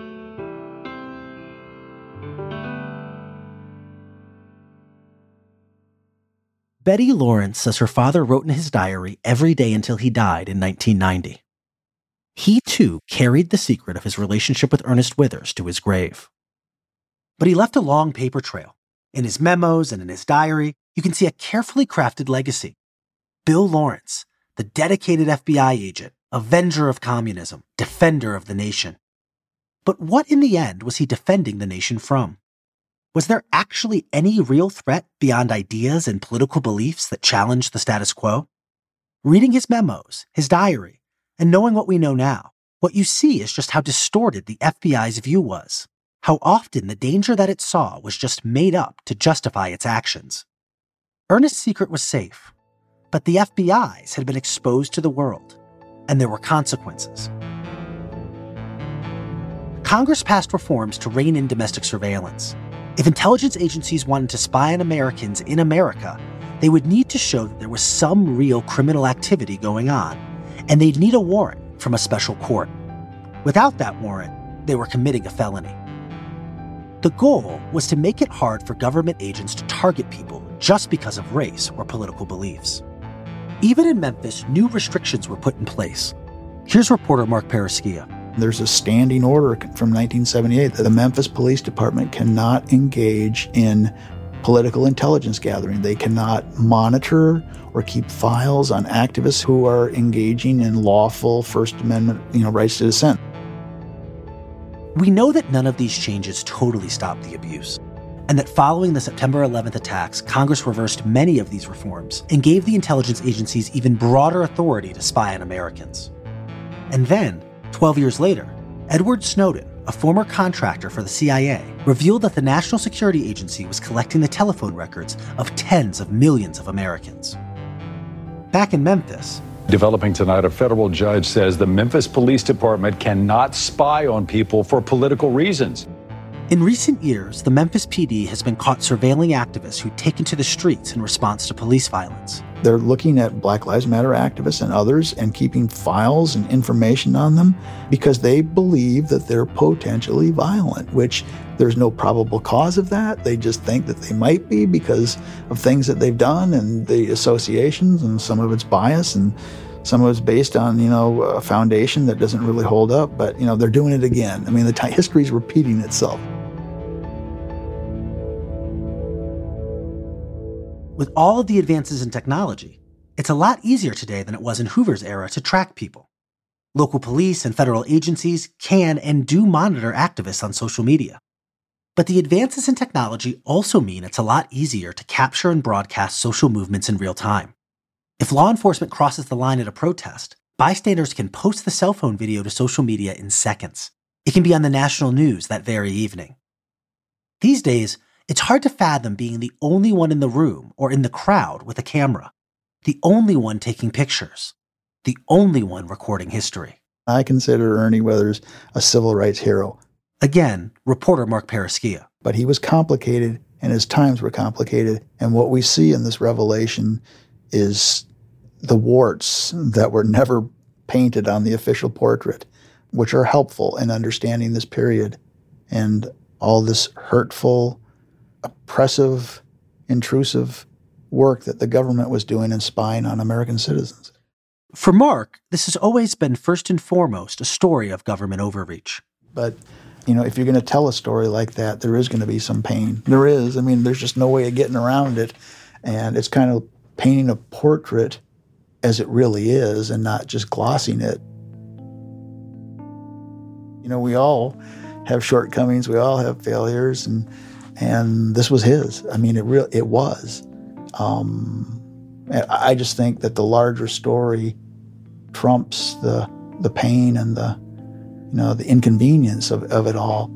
Betty 6.91 7.13
Lawrence 7.13 7.61
says 7.61 7.79
her 7.79 7.87
father 7.87 8.25
wrote 8.25 8.43
in 8.43 8.51
his 8.51 8.69
diary 8.69 9.21
every 9.23 9.55
day 9.55 9.73
until 9.73 9.97
he 9.97 10.11
died 10.11 10.49
in 10.49 10.59
1990. 10.59 11.41
He 12.35 12.61
too 12.67 12.99
carried 13.09 13.51
the 13.51 13.59
secret 13.59 13.97
of 13.97 14.03
his 14.03 14.19
relationship 14.19 14.73
with 14.73 14.83
Ernest 14.85 15.17
Withers 15.17 15.53
to 15.53 15.67
his 15.67 15.79
grave. 15.79 16.29
But 17.39 17.47
he 17.47 17.55
left 17.55 17.77
a 17.77 17.81
long 17.81 18.13
paper 18.13 18.41
trail. 18.41 18.75
In 19.15 19.23
his 19.23 19.39
memos 19.39 19.93
and 19.93 20.03
in 20.03 20.09
his 20.09 20.25
diary, 20.25 20.75
you 20.97 21.01
can 21.01 21.13
see 21.13 21.27
a 21.27 21.31
carefully 21.31 21.87
crafted 21.87 22.29
legacy. 22.29 22.75
Bill 23.47 23.69
Lawrence, 23.69 24.27
the 24.57 24.65
dedicated 24.65 25.29
FBI 25.29 25.81
agent, 25.81 26.13
avenger 26.33 26.89
of 26.89 27.01
communism, 27.01 27.63
defender 27.79 28.35
of 28.35 28.47
the 28.47 28.55
nation. 28.55 28.97
But 29.85 30.01
what 30.01 30.29
in 30.29 30.41
the 30.41 30.59
end 30.59 30.83
was 30.83 30.97
he 30.97 31.07
defending 31.07 31.59
the 31.59 31.69
nation 31.69 32.01
from? 32.01 32.39
Was 33.13 33.27
there 33.27 33.43
actually 33.53 34.07
any 34.13 34.41
real 34.41 34.71
threat 34.71 35.05
beyond 35.19 35.51
ideas 35.51 36.07
and 36.07 36.23
political 36.23 36.61
beliefs 36.61 37.09
that 37.09 37.23
challenged 37.23 37.73
the 37.73 37.81
status 37.81 38.13
quo? 38.13 38.47
Reading 39.25 39.51
his 39.51 39.69
memos, 39.69 40.27
his 40.33 40.47
diary, 40.47 41.03
and 41.37 41.51
knowing 41.51 41.75
what 41.75 41.89
we 41.89 41.99
know 41.99 42.15
now, 42.15 42.53
what 42.79 42.95
you 42.95 43.03
see 43.03 43.43
is 43.43 43.53
just 43.53 43.73
how 43.73 43.81
distorted 43.81 44.47
the 44.47 44.59
FBI's 44.59 45.19
view 45.19 45.41
was, 45.41 45.89
how 46.23 46.39
often 46.41 46.87
the 46.87 46.95
danger 46.95 47.35
that 47.35 47.51
it 47.51 47.61
saw 47.61 47.99
was 47.99 48.17
just 48.17 48.45
made 48.45 48.77
up 48.77 49.01
to 49.07 49.17
justify 49.17 49.69
its 49.69 49.85
actions. 49.85 50.47
Ernest's 51.29 51.59
secret 51.59 51.91
was 51.91 52.05
safe, 52.05 52.53
but 53.11 53.25
the 53.25 53.37
FBI's 53.37 54.15
had 54.15 54.25
been 54.25 54.37
exposed 54.37 54.95
to 54.95 55.01
the 55.01 55.11
world, 55.11 55.59
and 56.09 56.21
there 56.21 56.29
were 56.29 56.39
consequences. 56.39 57.29
Congress 59.83 60.23
passed 60.23 60.53
reforms 60.53 60.97
to 60.99 61.11
rein 61.11 61.35
in 61.35 61.49
domestic 61.49 61.85
surveillance. 61.85 62.55
If 63.01 63.07
intelligence 63.07 63.57
agencies 63.57 64.05
wanted 64.05 64.29
to 64.29 64.37
spy 64.37 64.75
on 64.75 64.83
Americans 64.83 65.41
in 65.41 65.61
America, 65.61 66.21
they 66.61 66.69
would 66.69 66.85
need 66.85 67.09
to 67.09 67.17
show 67.17 67.47
that 67.47 67.59
there 67.59 67.71
was 67.71 67.81
some 67.81 68.37
real 68.37 68.61
criminal 68.61 69.07
activity 69.07 69.57
going 69.57 69.89
on, 69.89 70.19
and 70.69 70.79
they'd 70.79 70.99
need 70.99 71.15
a 71.15 71.21
warrant 71.21 71.81
from 71.81 71.95
a 71.95 71.99
special 71.99 72.35
court. 72.35 72.69
Without 73.45 73.79
that 73.79 73.99
warrant, 74.03 74.67
they 74.67 74.75
were 74.75 74.85
committing 74.85 75.27
a 75.27 75.31
felony. 75.31 75.75
The 77.01 77.09
goal 77.13 77.59
was 77.73 77.87
to 77.87 77.97
make 77.97 78.21
it 78.21 78.29
hard 78.29 78.67
for 78.67 78.75
government 78.75 79.17
agents 79.19 79.55
to 79.55 79.65
target 79.65 80.11
people 80.11 80.47
just 80.59 80.91
because 80.91 81.17
of 81.17 81.35
race 81.35 81.71
or 81.79 81.87
political 81.87 82.27
beliefs. 82.27 82.83
Even 83.63 83.87
in 83.87 83.99
Memphis, 83.99 84.45
new 84.51 84.69
restrictions 84.69 85.27
were 85.27 85.37
put 85.37 85.57
in 85.57 85.65
place. 85.65 86.13
Here's 86.67 86.91
reporter 86.91 87.25
Marc 87.25 87.49
Perrusquia. 87.49 88.20
There's 88.41 88.61
a 88.61 88.67
standing 88.67 89.23
order 89.23 89.55
from 89.77 89.93
1978 89.93 90.75
that 90.75 90.83
the 90.83 90.91
Memphis 90.91 91.29
Police 91.29 91.61
Department 91.61 92.11
cannot 92.11 92.73
engage 92.73 93.51
in 93.53 93.95
political 94.43 94.87
intelligence 94.87 95.39
gathering. 95.39 95.83
They 95.83 95.95
cannot 95.95 96.59
monitor 96.59 97.45
or 97.75 97.83
keep 97.83 98.11
files 98.11 98.71
on 98.71 98.85
activists 98.87 99.43
who 99.43 99.67
are 99.67 99.91
engaging 99.91 100.63
in 100.63 100.83
lawful 100.83 101.43
First 101.43 101.75
Amendment, 101.81 102.21
you 102.35 102.41
know, 102.41 102.51
rights 102.51 102.79
to 102.79 102.85
dissent. 102.85 103.21
We 104.97 105.11
know 105.11 105.31
that 105.33 105.53
none 105.53 105.67
of 105.67 105.77
these 105.77 105.97
changes 105.97 106.43
totally 106.45 106.89
stopped 106.89 107.23
the 107.23 107.35
abuse, 107.35 107.79
and 108.29 108.39
that 108.39 108.49
following 108.49 108.93
the 108.93 109.01
September 109.01 109.47
11th 109.47 109.77
attacks, 109.77 110.21
Congress 110.21 110.67
reversed 110.67 111.07
many 111.07 111.39
of 111.39 111.51
these 111.51 111.69
reforms 111.69 112.25
and 112.31 112.43
gave 112.43 112.65
the 112.65 112.75
intelligence 112.75 113.23
agencies 113.23 113.71
even 113.75 113.95
broader 113.95 114.43
authority 114.43 114.93
to 114.93 115.03
spy 115.03 115.35
on 115.35 115.43
Americans. 115.43 116.11
And 116.91 117.07
then, 117.07 117.41
12 117.73 117.99
years 117.99 118.21
later, 118.21 118.49
Edward 118.89 119.23
Snowden, 119.23 119.67
a 119.87 119.93
former 119.93 120.25
contractor 120.25 120.91
for 120.91 121.03
the 121.03 121.09
CIA, 121.09 121.65
revealed 121.87 122.23
that 122.23 122.35
the 122.35 122.43
National 122.43 122.79
Security 122.79 123.29
Agency 123.29 123.67
was 123.67 123.81
collecting 123.81 124.21
the 124.21 124.29
telephone 124.29 124.75
records 124.75 125.17
of 125.39 125.55
tens 125.57 126.01
of 126.01 126.13
millions 126.13 126.59
of 126.59 126.69
Americans. 126.69 127.37
Back 128.53 128.75
in 128.75 128.83
Memphis, 128.83 129.41
Developing 129.69 130.13
tonight, 130.13 130.45
a 130.45 130.51
federal 130.51 130.89
judge 130.89 131.25
says 131.25 131.57
the 131.57 131.67
Memphis 131.67 132.09
Police 132.09 132.43
Department 132.43 132.99
cannot 132.99 133.55
spy 133.55 134.09
on 134.09 134.27
people 134.27 134.65
for 134.65 134.81
political 134.81 135.31
reasons. 135.31 135.87
In 136.51 136.65
recent 136.65 137.01
years, 137.01 137.45
the 137.45 137.51
Memphis 137.53 137.87
PD 137.87 138.27
has 138.27 138.43
been 138.43 138.57
caught 138.57 138.81
surveilling 138.81 139.37
activists 139.37 139.79
who'd 139.79 139.97
taken 139.97 140.25
to 140.25 140.35
the 140.35 140.43
streets 140.43 140.97
in 140.97 141.01
response 141.01 141.47
to 141.47 141.55
police 141.55 141.87
violence. 141.87 142.43
They're 142.65 142.77
looking 142.77 143.21
at 143.21 143.41
Black 143.41 143.67
Lives 143.67 143.87
Matter 143.87 144.09
activists 144.09 144.61
and 144.61 144.73
others 144.73 145.13
and 145.13 145.33
keeping 145.33 145.69
files 145.69 146.35
and 146.35 146.51
information 146.51 147.15
on 147.15 147.37
them 147.37 147.55
because 147.89 148.19
they 148.19 148.41
believe 148.41 149.07
that 149.11 149.29
they're 149.29 149.47
potentially 149.47 150.33
violent, 150.33 150.93
which 150.93 151.25
there's 151.57 151.77
no 151.77 151.89
probable 151.89 152.41
cause 152.41 152.79
of 152.79 152.91
that. 152.91 153.23
They 153.23 153.37
just 153.37 153.63
think 153.63 153.87
that 153.87 153.99
they 153.99 154.13
might 154.13 154.49
be 154.49 154.67
because 154.67 155.19
of 155.51 155.59
things 155.61 155.87
that 155.87 156.01
they've 156.01 156.19
done 156.19 156.53
and 156.55 156.85
the 156.85 157.13
associations, 157.13 158.03
and 158.03 158.21
some 158.21 158.41
of 158.41 158.51
it's 158.51 158.65
bias 158.65 159.15
and 159.15 159.33
some 159.85 160.03
of 160.03 160.11
it's 160.11 160.19
based 160.19 160.57
on, 160.57 160.81
you 160.81 160.91
know, 160.91 161.23
a 161.23 161.41
foundation 161.41 162.07
that 162.07 162.19
doesn't 162.19 162.45
really 162.45 162.65
hold 162.65 162.91
up, 162.91 163.17
but, 163.17 163.39
you 163.39 163.47
know, 163.47 163.55
they're 163.55 163.71
doing 163.71 163.93
it 163.93 164.03
again. 164.03 164.43
I 164.49 164.51
mean, 164.51 164.67
the 164.67 164.73
t- 164.73 164.91
history 164.91 165.23
is 165.23 165.31
repeating 165.31 165.79
itself. 165.81 166.21
With 171.01 171.13
all 171.17 171.41
of 171.41 171.47
the 171.47 171.59
advances 171.59 172.03
in 172.03 172.11
technology, 172.11 172.79
it's 173.17 173.31
a 173.31 173.35
lot 173.35 173.59
easier 173.63 173.95
today 173.95 174.23
than 174.23 174.35
it 174.35 174.43
was 174.43 174.61
in 174.61 174.67
Hoover's 174.67 175.03
era 175.03 175.31
to 175.31 175.41
track 175.41 175.75
people. 175.75 176.11
Local 176.75 177.01
police 177.01 177.47
and 177.47 177.57
federal 177.57 177.87
agencies 177.89 178.51
can 178.59 178.99
and 178.99 179.27
do 179.27 179.47
monitor 179.47 179.95
activists 179.95 180.45
on 180.45 180.53
social 180.53 180.85
media. 180.85 181.19
But 181.97 182.07
the 182.07 182.19
advances 182.19 182.69
in 182.69 182.75
technology 182.75 183.41
also 183.47 183.81
mean 183.81 184.05
it's 184.05 184.19
a 184.19 184.23
lot 184.23 184.47
easier 184.51 184.93
to 184.93 185.05
capture 185.05 185.51
and 185.51 185.63
broadcast 185.63 186.21
social 186.21 186.51
movements 186.51 186.91
in 186.91 186.99
real 186.99 187.15
time. 187.15 187.55
If 188.19 188.31
law 188.31 188.51
enforcement 188.51 188.93
crosses 188.93 189.25
the 189.25 189.37
line 189.37 189.59
at 189.59 189.69
a 189.69 189.73
protest, 189.73 190.37
bystanders 190.59 191.15
can 191.15 191.31
post 191.31 191.65
the 191.65 191.71
cell 191.71 191.95
phone 191.95 192.19
video 192.19 192.43
to 192.43 192.51
social 192.51 192.85
media 192.85 193.15
in 193.15 193.31
seconds. 193.31 193.91
It 194.27 194.35
can 194.35 194.43
be 194.43 194.53
on 194.53 194.61
the 194.61 194.69
national 194.69 195.13
news 195.13 195.47
that 195.47 195.65
very 195.65 195.93
evening. 195.93 196.37
These 197.41 197.63
days, 197.63 197.97
it's 198.31 198.43
hard 198.43 198.63
to 198.63 198.69
fathom 198.71 199.17
being 199.17 199.41
the 199.41 199.51
only 199.61 199.93
one 199.93 200.13
in 200.13 200.21
the 200.21 200.29
room 200.29 200.73
or 200.77 200.93
in 200.93 201.03
the 201.03 201.09
crowd 201.09 201.65
with 201.65 201.81
a 201.81 201.83
camera, 201.83 202.33
the 202.85 202.97
only 203.03 203.35
one 203.35 203.59
taking 203.59 203.91
pictures, 203.91 204.55
the 205.03 205.19
only 205.29 205.65
one 205.65 205.89
recording 205.89 206.31
history. 206.31 206.81
I 207.09 207.25
consider 207.25 207.79
Ernie 207.79 208.01
Withers 208.01 208.41
a 208.73 208.81
civil 208.81 209.17
rights 209.17 209.41
hero. 209.41 209.81
Again, 210.21 210.71
reporter 210.87 211.27
Marc 211.27 211.49
Perrusquia. 211.49 212.07
But 212.23 212.37
he 212.37 212.45
was 212.45 212.61
complicated 212.61 213.43
and 213.61 213.73
his 213.73 213.85
times 213.85 214.23
were 214.23 214.31
complicated. 214.31 215.05
And 215.19 215.35
what 215.35 215.51
we 215.51 215.61
see 215.61 215.93
in 215.93 216.05
this 216.05 216.21
revelation 216.21 217.03
is 217.51 218.05
the 218.61 218.77
warts 218.77 219.53
that 219.57 219.91
were 219.91 220.05
never 220.05 220.45
painted 220.87 221.27
on 221.27 221.43
the 221.43 221.55
official 221.55 221.91
portrait, 221.91 222.47
which 222.91 223.13
are 223.13 223.25
helpful 223.25 223.77
in 223.79 223.91
understanding 223.91 224.53
this 224.53 224.65
period 224.65 225.17
and 225.69 226.07
all 226.39 226.63
this 226.63 226.91
hurtful, 226.95 227.80
oppressive, 228.43 229.43
intrusive 229.89 230.67
work 231.11 231.45
that 231.45 231.59
the 231.59 231.67
government 231.67 232.11
was 232.11 232.25
doing 232.25 232.53
in 232.53 232.61
spying 232.61 233.07
on 233.07 233.21
American 233.21 233.59
citizens. 233.59 234.13
For 234.75 234.93
Marc, 234.93 235.41
this 235.51 235.67
has 235.67 235.77
always 235.77 236.15
been 236.15 236.37
first 236.37 236.71
and 236.71 236.81
foremost 236.81 237.41
a 237.41 237.45
story 237.45 237.91
of 237.91 238.05
government 238.05 238.41
overreach. 238.41 239.03
But, 239.35 239.55
you 240.07 240.15
know, 240.15 240.25
if 240.25 240.37
you're 240.37 240.47
going 240.47 240.55
to 240.55 240.63
tell 240.63 240.87
a 240.87 240.93
story 240.93 241.27
like 241.27 241.55
that, 241.55 241.81
there 241.81 241.97
is 241.97 242.09
going 242.09 242.21
to 242.21 242.27
be 242.27 242.39
some 242.39 242.63
pain. 242.63 243.03
There 243.07 243.27
is. 243.27 243.57
I 243.57 243.63
mean, 243.63 243.83
there's 243.83 243.99
just 243.99 244.17
no 244.17 244.29
way 244.29 244.47
of 244.47 244.55
getting 244.55 244.77
around 244.77 245.19
it. 245.19 245.33
And 245.83 246.17
it's 246.17 246.29
kind 246.29 246.53
of 246.53 246.63
painting 246.97 247.31
a 247.31 247.37
portrait 247.37 248.21
as 248.83 249.01
it 249.01 249.09
really 249.09 249.51
is 249.51 249.91
and 249.91 250.05
not 250.05 250.27
just 250.27 250.51
glossing 250.51 251.01
it. 251.01 251.21
You 253.83 253.89
know, 253.89 253.99
we 253.99 254.15
all 254.15 254.57
have 255.07 255.25
shortcomings, 255.25 255.89
we 255.89 255.97
all 255.97 256.19
have 256.19 256.43
failures, 256.43 257.07
and 257.07 257.29
and 257.81 258.35
this 258.35 258.51
was 258.51 258.63
his. 258.63 259.05
I 259.13 259.17
mean, 259.17 259.37
it 259.37 259.45
real 259.45 259.69
it 259.73 259.87
was. 259.87 260.47
Um, 260.95 261.77
I 262.49 262.75
just 262.75 262.97
think 262.97 263.21
that 263.21 263.35
the 263.35 263.43
larger 263.43 263.89
story 263.89 264.55
trumps 265.33 265.95
the 265.97 266.29
the 266.61 266.71
pain 266.71 267.17
and 267.17 267.37
the 267.37 267.59
you 268.31 268.37
know 268.37 268.55
the 268.55 268.67
inconvenience 268.67 269.51
of, 269.51 269.65
of 269.65 269.87
it 269.87 269.97
all. 269.97 270.31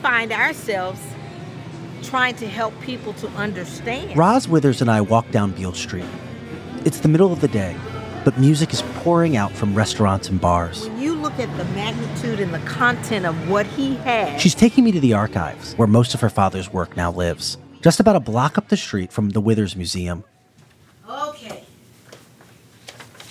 Find 0.00 0.32
ourselves 0.32 1.00
trying 2.02 2.36
to 2.36 2.48
help 2.48 2.78
people 2.80 3.12
to 3.14 3.28
understand. 3.30 4.16
Roz 4.16 4.48
Withers 4.48 4.80
and 4.80 4.90
I 4.90 5.00
walk 5.00 5.30
down 5.30 5.52
Beale 5.52 5.74
Street. 5.74 6.04
It's 6.84 7.00
the 7.00 7.08
middle 7.08 7.32
of 7.32 7.40
the 7.40 7.48
day, 7.48 7.76
but 8.24 8.38
music 8.38 8.72
is 8.72 8.82
pouring 8.96 9.36
out 9.36 9.52
from 9.52 9.74
restaurants 9.74 10.28
and 10.28 10.40
bars. 10.40 10.88
When 10.88 11.00
you 11.00 11.14
look 11.14 11.38
at 11.38 11.54
the 11.56 11.64
magnitude 11.66 12.40
and 12.40 12.54
the 12.54 12.60
content 12.60 13.26
of 13.26 13.50
what 13.50 13.66
he 13.66 13.96
had, 13.96 14.40
She's 14.40 14.54
taking 14.54 14.84
me 14.84 14.92
to 14.92 15.00
the 15.00 15.12
archives, 15.12 15.74
where 15.74 15.88
most 15.88 16.14
of 16.14 16.20
her 16.20 16.30
father's 16.30 16.72
work 16.72 16.96
now 16.96 17.10
lives, 17.10 17.58
just 17.82 18.00
about 18.00 18.16
a 18.16 18.20
block 18.20 18.56
up 18.56 18.68
the 18.68 18.76
street 18.76 19.12
from 19.12 19.30
the 19.30 19.40
Withers 19.40 19.76
Museum. 19.76 20.24
Okay. 21.08 21.64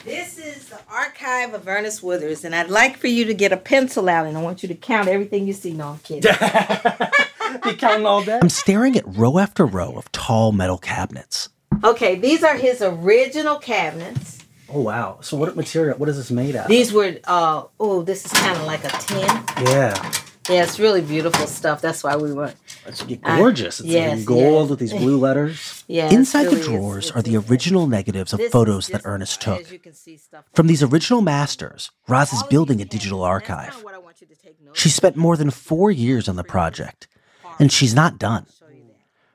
This 0.04 0.38
is 0.38 0.68
the 0.70 0.80
archive 0.98 1.54
of 1.54 1.68
Ernest 1.68 2.02
Withers, 2.02 2.44
and 2.44 2.56
I'd 2.56 2.70
like 2.70 2.98
for 2.98 3.08
you 3.08 3.26
to 3.26 3.34
get 3.34 3.52
a 3.52 3.58
pencil 3.58 4.10
out, 4.10 4.26
and 4.26 4.36
I 4.36 4.42
want 4.42 4.64
you 4.64 4.70
to 4.70 4.76
count 4.76 5.08
everything 5.08 5.46
you 5.46 5.54
see. 5.54 5.72
No, 5.74 5.90
I'm 5.90 6.00
kidding. 6.00 6.22
Be 7.64 7.76
counting 7.76 8.06
all 8.06 8.24
day. 8.24 8.40
I'm 8.42 8.50
staring 8.50 8.98
at 8.98 9.04
row 9.08 9.38
after 9.38 9.66
row 9.66 9.94
of 9.96 10.12
tall 10.12 10.52
metal 10.52 10.78
cabinets. 10.78 11.50
okay, 11.84 12.16
these 12.16 12.44
are 12.44 12.56
his 12.56 12.82
original 12.82 13.58
cabinets. 13.60 14.40
Oh 14.70 14.82
wow! 14.82 15.20
So 15.22 15.38
what 15.38 15.56
material? 15.56 15.98
What 15.98 16.10
is 16.10 16.18
this 16.18 16.32
made 16.32 16.56
out? 16.56 16.66
of? 16.66 16.70
These 16.70 16.92
were, 16.92 17.18
uh, 17.26 17.64
oh, 17.80 18.02
this 18.02 18.26
is 18.26 18.34
kind 18.34 18.58
of 18.58 18.66
like 18.66 18.84
a 18.84 18.90
tin. 18.90 19.66
Yeah, 19.68 20.12
Yeah, 20.50 20.64
it's 20.64 20.80
really 20.80 21.02
beautiful 21.02 21.46
stuff. 21.48 21.82
That's 21.82 22.04
why 22.04 22.16
we 22.16 22.32
were. 22.34 22.54
it's 22.86 23.04
gorgeous. 23.04 23.80
It's 23.80 23.90
yes, 23.90 24.20
in 24.20 24.26
gold 24.26 24.64
yes. 24.64 24.70
with 24.70 24.80
these 24.80 24.94
blue 24.94 25.18
letters. 25.18 25.74
Yeah, 25.90 26.10
Inside 26.12 26.48
it 26.48 26.50
the 26.50 26.56
really 26.58 26.62
is. 26.62 26.68
drawers 26.68 27.12
are 27.12 27.22
the 27.22 27.38
original 27.38 27.88
negatives 27.88 28.34
of 28.34 28.40
This 28.40 28.48
is 28.48 28.52
photos 28.52 28.88
that 28.88 29.04
Ernest 29.06 29.40
took. 29.40 29.66
From 30.54 30.68
these 30.68 30.84
original 30.84 31.22
masters, 31.22 31.92
Roz 32.10 32.34
is 32.34 32.44
building 32.44 32.82
a 32.82 32.86
digital 32.86 33.24
archive. 33.24 33.82
She 34.74 34.90
spent 34.90 35.16
more 35.16 35.38
than 35.38 35.50
four 35.50 35.92
years 35.92 36.28
on 36.28 36.36
the 36.36 36.44
project, 36.44 37.08
and 37.58 37.72
she's 37.72 37.96
not 37.96 38.20
done. 38.20 38.48